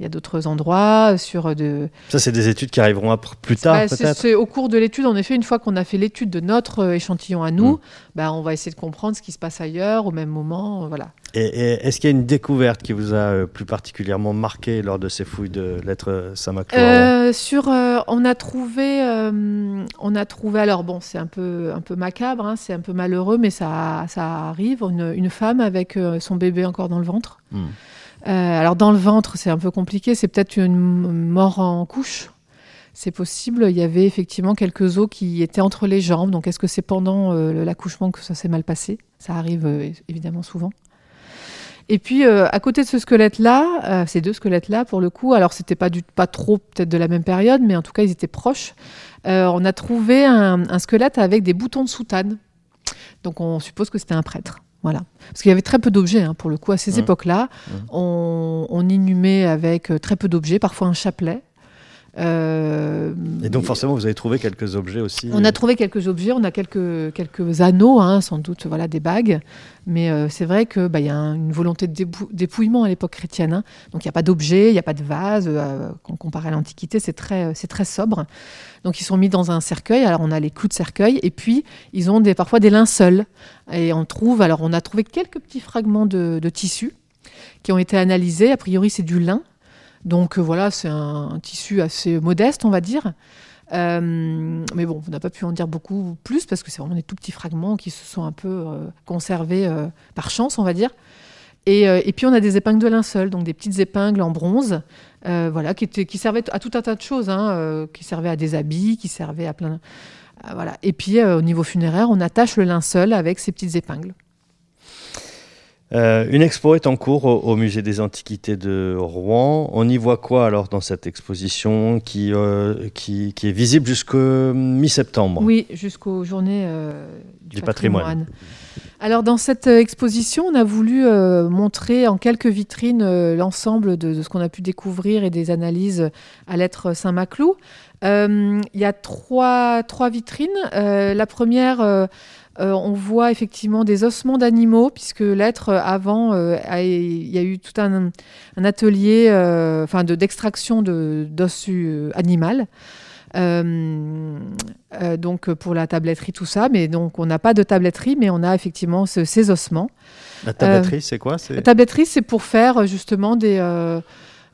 [0.00, 1.90] Il y a d'autres endroits sur de.
[2.08, 4.16] Ça, c'est des études qui arriveront plus tard, peut-être.
[4.16, 6.78] C'est au cours de l'étude, en effet, une fois qu'on a fait l'étude de notre
[6.78, 7.78] euh, échantillon à nous, mm.
[8.14, 11.08] bah, on va essayer de comprendre ce qui se passe ailleurs au même moment, voilà.
[11.34, 14.98] Et, est-ce qu'il y a une découverte qui vous a euh, plus particulièrement marqué lors
[14.98, 16.32] de ces fouilles de lettres
[16.72, 19.02] euh, Sur, on a trouvé,
[19.98, 20.60] on a trouvé.
[20.60, 24.06] Alors bon, c'est un peu, un peu macabre, hein, c'est un peu malheureux, mais ça,
[24.08, 24.82] ça arrive.
[24.82, 27.40] Une, femme avec son bébé encore dans le ventre.
[27.52, 27.66] Mm.
[28.26, 30.76] Euh, alors dans le ventre, c'est un peu compliqué, c'est peut-être une
[31.28, 32.30] mort en couche.
[32.92, 33.66] C'est possible.
[33.70, 36.30] Il y avait effectivement quelques os qui étaient entre les jambes.
[36.30, 38.98] Donc est-ce que c'est pendant euh, l'accouchement que ça s'est mal passé?
[39.18, 40.70] Ça arrive euh, évidemment souvent.
[41.88, 45.74] Et puis à côté de ce squelette-là, ces deux squelettes-là, pour le coup, alors c'était
[45.74, 48.28] pas du pas trop peut-être de la même période, mais en tout cas ils étaient
[48.28, 48.76] proches.
[49.24, 52.38] on a trouvé un, un, squelette avec des boutons de soutane.
[53.24, 54.60] Donc on suppose que c'était un prêtre.
[54.82, 55.02] Voilà.
[55.28, 57.00] Parce qu'il y avait très peu d'objets, hein, pour le coup, à ces mmh.
[57.00, 57.48] époques-là.
[57.48, 57.72] Mmh.
[57.90, 61.42] On, on, inhumait avec euh, très peu d'objets, parfois un chapelet.
[62.18, 65.30] Euh, et donc forcément, vous avez trouvé quelques objets aussi.
[65.32, 69.00] On a trouvé quelques objets, on a quelques, quelques anneaux, hein, sans doute, voilà, des
[69.00, 69.40] bagues.
[69.86, 73.52] Mais euh, c'est vrai qu'il bah, y a une volonté de dépouillement à l'époque chrétienne.
[73.52, 73.64] Hein.
[73.92, 75.46] Donc il n'y a pas d'objets, il n'y a pas de vase.
[75.48, 78.26] Euh, quand on compare à l'Antiquité, c'est très, c'est très sobre.
[78.84, 80.04] Donc ils sont mis dans un cercueil.
[80.04, 83.24] Alors on a les clous de cercueil et puis ils ont des, parfois des linceuls.
[83.72, 86.94] Et on trouve, alors on a trouvé quelques petits fragments de, de tissu
[87.62, 88.50] qui ont été analysés.
[88.50, 89.42] A priori, c'est du lin.
[90.04, 93.12] Donc euh, voilà, c'est un, tissu assez modeste, on va dire.
[93.72, 96.96] Euh, mais bon, on n'a pas pu en dire beaucoup plus parce que c'est vraiment
[96.96, 99.70] des tout petits fragments qui se sont un peu euh, conservés
[100.14, 100.90] par chance, on va dire.
[101.66, 104.80] Et, puis on a des épingles de linceul, donc des petites épingles en bronze,
[105.24, 108.96] voilà, qui, servaient à tout un tas de choses, hein, qui servaient à des habits,
[108.96, 109.78] qui servaient à plein,
[110.52, 110.78] voilà.
[110.82, 114.14] Et puis au niveau funéraire, on attache le linceul avec ces petites épingles.
[115.92, 119.68] Euh, une expo est en cours au, Musée des Antiquités de Rouen.
[119.72, 125.42] On y voit quoi alors dans cette exposition qui, euh, qui, est visible jusqu'au mi-septembre
[125.42, 127.08] Oui, jusqu'aux journées euh,
[127.42, 128.26] du, patrimoine.
[129.00, 131.04] Alors dans cette exposition, on a voulu
[131.48, 136.10] montrer en quelques vitrines l'ensemble de, de, ce qu'on a pu découvrir et des analyses
[136.46, 137.56] à l'être Saint-Maclou.
[138.02, 140.48] Il y a trois, trois vitrines.
[140.72, 142.08] la première
[142.58, 147.42] euh, on voit effectivement des ossements d'animaux, puisque l'être, euh, avant, euh, il y a
[147.42, 148.10] eu tout un,
[148.62, 149.30] atelier
[149.84, 151.68] enfin d'extraction de, d'os
[152.14, 152.66] animal.
[153.34, 158.42] donc pour la tabletterie, tout ça, mais donc on n'a pas de tabletterie, mais on
[158.42, 159.90] a effectivement ces ossements.
[160.44, 161.36] La tabletterie, c'est quoi?
[161.50, 163.60] La tabletterie, c'est pour faire justement des,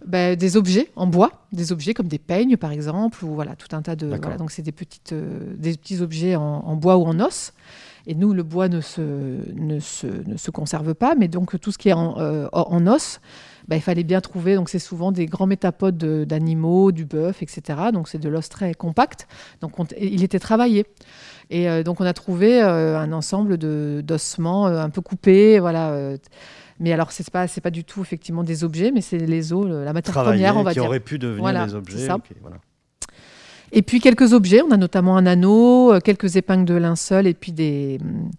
[0.07, 3.75] ben, des objets en bois, des objets comme des peignes par exemple, ou voilà tout
[3.75, 4.17] un tas de.
[4.37, 7.53] donc c'est des petites, des petits objets en, bois ou en os.
[8.09, 9.01] Et nous, le bois ne se,
[9.53, 12.87] ne se, ne se conserve pas, mais donc tout ce qui est en, euh, en
[12.87, 13.21] os,
[13.67, 14.55] bah, il fallait bien trouver.
[14.55, 17.63] Donc c'est souvent des grands métapodes d'animaux, du bœuf, etc.
[17.93, 19.27] Donc c'est de l'os très compact.
[19.61, 20.87] Donc il était travaillé.
[21.51, 26.17] Et euh, donc on a trouvé euh, un ensemble d'ossements un peu coupés, voilà.
[26.81, 29.67] Mais alors, c'est pas, c'est pas du tout effectivement des objets, mais c'est les os,
[29.67, 30.83] la matière première, on va qui dire.
[30.83, 32.09] Qui auraient pu devenir des objets.
[32.41, 32.57] voilà.
[33.73, 37.35] Et puis quelques objets, on a notamment un anneau, euh, quelques épingles de linceul et
[37.35, 38.31] puis des, mm,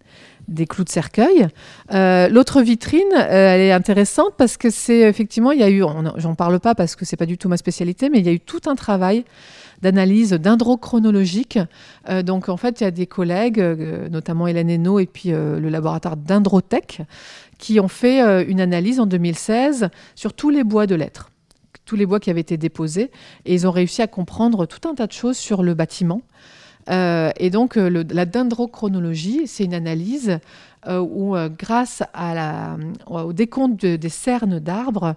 [0.48, 1.48] des clous de cercueil.
[1.92, 5.84] Euh, l'autre vitrine, euh, elle est intéressante parce que c'est effectivement, il y a eu,
[6.16, 8.32] j'en parle pas parce que c'est pas du tout ma spécialité, mais il y a
[8.32, 9.24] eu tout un travail
[9.82, 11.56] d'analyse dendrochronologique.
[12.24, 13.60] donc en fait, il y a des collègues,
[14.10, 17.02] notamment Hélène Hainaut et puis le laboratoire Dendrotech,
[17.58, 21.30] qui ont fait une analyse en 2016 sur tous les bois de lettres
[21.88, 23.10] tous les bois qui avaient été déposés.
[23.46, 26.20] Et ils ont réussi à comprendre tout un tas de choses sur le bâtiment.
[26.90, 30.38] Euh, et donc, euh, la dendrochronologie, c'est une analyse
[30.86, 32.02] euh, où, grâce
[33.06, 35.16] au décompte des cernes d'arbres,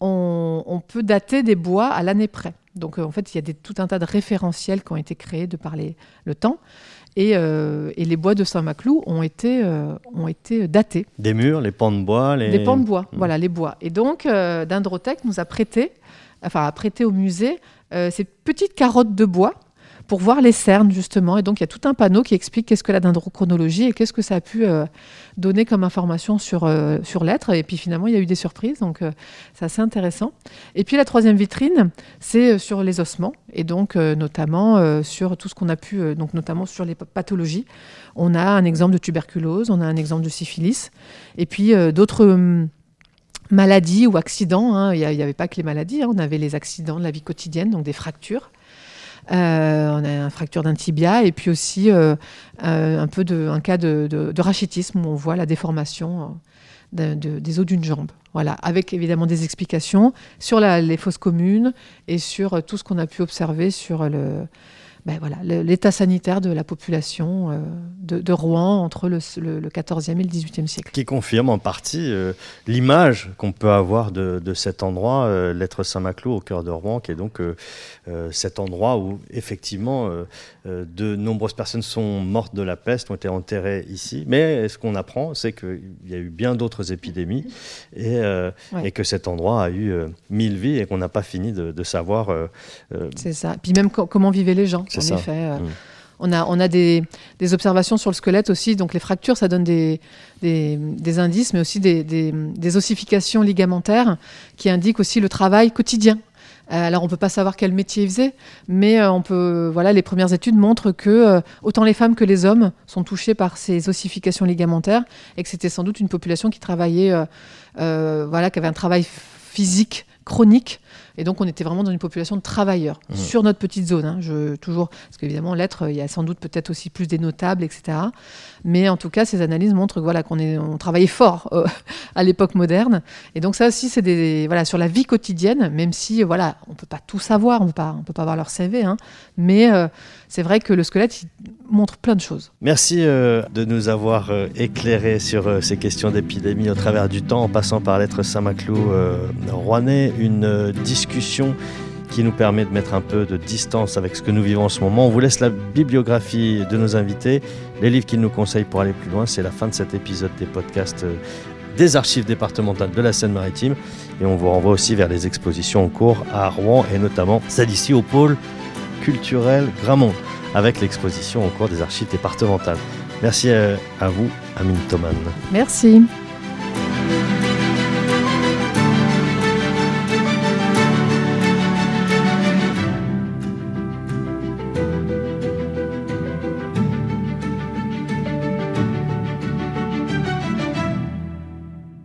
[0.00, 2.54] on, peut dater des bois à l'année près.
[2.76, 5.46] Donc, en fait, il y a tout un tas de référentiels qui ont été créés
[5.48, 5.74] de par
[6.24, 6.58] le temps.
[7.16, 9.64] Et, et, les bois de Saint-Maclou ont été,
[10.14, 11.04] ont été datés.
[11.18, 12.50] Des murs, les pans de bois les...
[12.50, 13.16] Des pans de bois, hmm.
[13.16, 13.76] voilà, les bois.
[13.80, 15.92] Et donc, Dendrotech nous a prêté
[16.42, 17.58] enfin à prêter au musée
[17.94, 19.54] euh, ces petites carottes de bois
[20.08, 21.38] pour voir les cernes justement.
[21.38, 23.92] Et donc il y a tout un panneau qui explique qu'est-ce que la dendrochronologie et
[23.92, 24.86] qu'est-ce que ça a pu euh,
[25.36, 27.50] donner comme information sur, euh, sur l'être.
[27.50, 29.00] Et puis finalement il y a eu des surprises, donc
[29.54, 30.32] c'est assez intéressant.
[30.74, 35.54] Et puis la troisième vitrine, c'est sur les ossements et donc notamment sur tout ce
[35.54, 37.66] qu'on a pu, donc notamment sur les pathologies.
[38.16, 40.90] On a un exemple de tuberculose, on a un exemple de syphilis,
[41.36, 42.68] et puis d'autres hum,
[43.50, 44.74] maladies ou accidents.
[44.74, 44.94] Hein.
[44.94, 46.08] Il n'y avait pas que les maladies, hein.
[46.10, 48.50] on avait les accidents de la vie quotidienne, donc des fractures.
[49.30, 52.16] Euh, on a une fracture d'un tibia et puis aussi euh,
[52.64, 56.38] euh, un peu un cas de, rachitisme où on voit la déformation
[56.92, 58.10] des os d'une jambe.
[58.32, 61.72] Voilà, avec évidemment des explications sur les fosses communes
[62.06, 64.46] et sur tout ce qu'on a pu observer sur le,
[65.08, 67.58] ben voilà, l'état sanitaire de la population euh,
[68.20, 70.90] de, Rouen entre le, le, 14e et le 18e siècle.
[70.92, 72.34] Qui confirme en partie euh,
[72.66, 77.12] l'image qu'on peut avoir de, cet endroit, euh, l'être Saint-Maclou au cœur de Rouen, qui
[77.12, 77.40] est donc
[78.30, 80.10] cet endroit où effectivement
[80.64, 84.24] de nombreuses personnes sont mortes de la peste, ont été enterrées ici.
[84.26, 87.46] Mais ce qu'on apprend, c'est qu'il y a eu bien d'autres épidémies
[87.94, 88.20] et,
[88.82, 89.92] et, que cet endroit a eu
[90.30, 92.28] mille vies et qu'on n'a pas fini de, savoir.
[93.16, 93.56] c'est ça.
[93.62, 95.30] Puis même comment vivaient les gens en effet.
[95.30, 95.68] Euh, mm.
[96.20, 97.04] On a, on a des,
[97.52, 98.74] observations sur le squelette aussi.
[98.74, 100.00] Donc les fractures, ça donne des,
[100.42, 104.16] des, indices, mais aussi des, ossifications ligamentaires
[104.56, 106.18] qui indiquent aussi le travail quotidien.
[106.70, 108.34] Euh, alors on ne peut pas savoir quel métier ils faisaient,
[108.66, 112.44] mais euh, on peut, voilà, les premières études montrent que autant les femmes que les
[112.44, 115.04] hommes sont touchés par ces ossifications ligamentaires
[115.36, 117.14] et que c'était sans doute une population qui travaillait,
[117.76, 120.80] voilà, qui avait un travail physique chronique
[121.18, 123.16] et donc, on était vraiment dans une population de travailleurs mmh.
[123.16, 124.04] sur notre petite zone.
[124.04, 124.18] Hein.
[124.20, 127.64] je, toujours, parce qu'évidemment, l'être, il y a sans doute peut-être aussi plus des notables,
[127.64, 127.98] etc.
[128.64, 131.66] Mais en tout cas, ces analyses montrent voilà, qu'on on travaillait fort euh,
[132.14, 133.02] à l'époque moderne.
[133.34, 136.74] Et donc, ça aussi, c'est des, voilà, sur la vie quotidienne, même si, voilà, on
[136.74, 138.96] peut pas tout savoir, on peut pas, on peut pas voir leur CV, hein.
[139.36, 139.88] mais euh,
[140.28, 141.24] c'est vrai que le squelette
[141.70, 142.52] montre plein de choses.
[142.60, 147.48] Merci euh, de nous avoir éclairé sur ces questions d'épidémie au travers du temps, en
[147.48, 148.90] passant par l'être Saint-Maclou
[149.50, 151.54] rouennais, une discussion
[152.10, 154.68] qui nous permet de mettre un peu de distance avec ce que nous vivons en
[154.68, 155.06] ce moment.
[155.06, 157.42] On vous laisse la bibliographie de nos invités,
[157.82, 159.26] les livres qu'ils nous conseillent pour aller plus loin.
[159.26, 161.16] C'est la fin de cet épisode des podcasts euh,
[161.76, 163.76] des archives départementales de la Seine-Maritime.
[164.20, 167.70] Et on vous renvoie aussi vers les expositions en cours à Rouen et notamment celle
[167.70, 168.36] ici au pôle
[169.02, 170.12] culturel Gramont.
[170.54, 172.78] Avec l'exposition au cours des archives départementales.
[173.22, 175.14] Merci à vous, Amine Thoman.
[175.52, 176.02] Merci.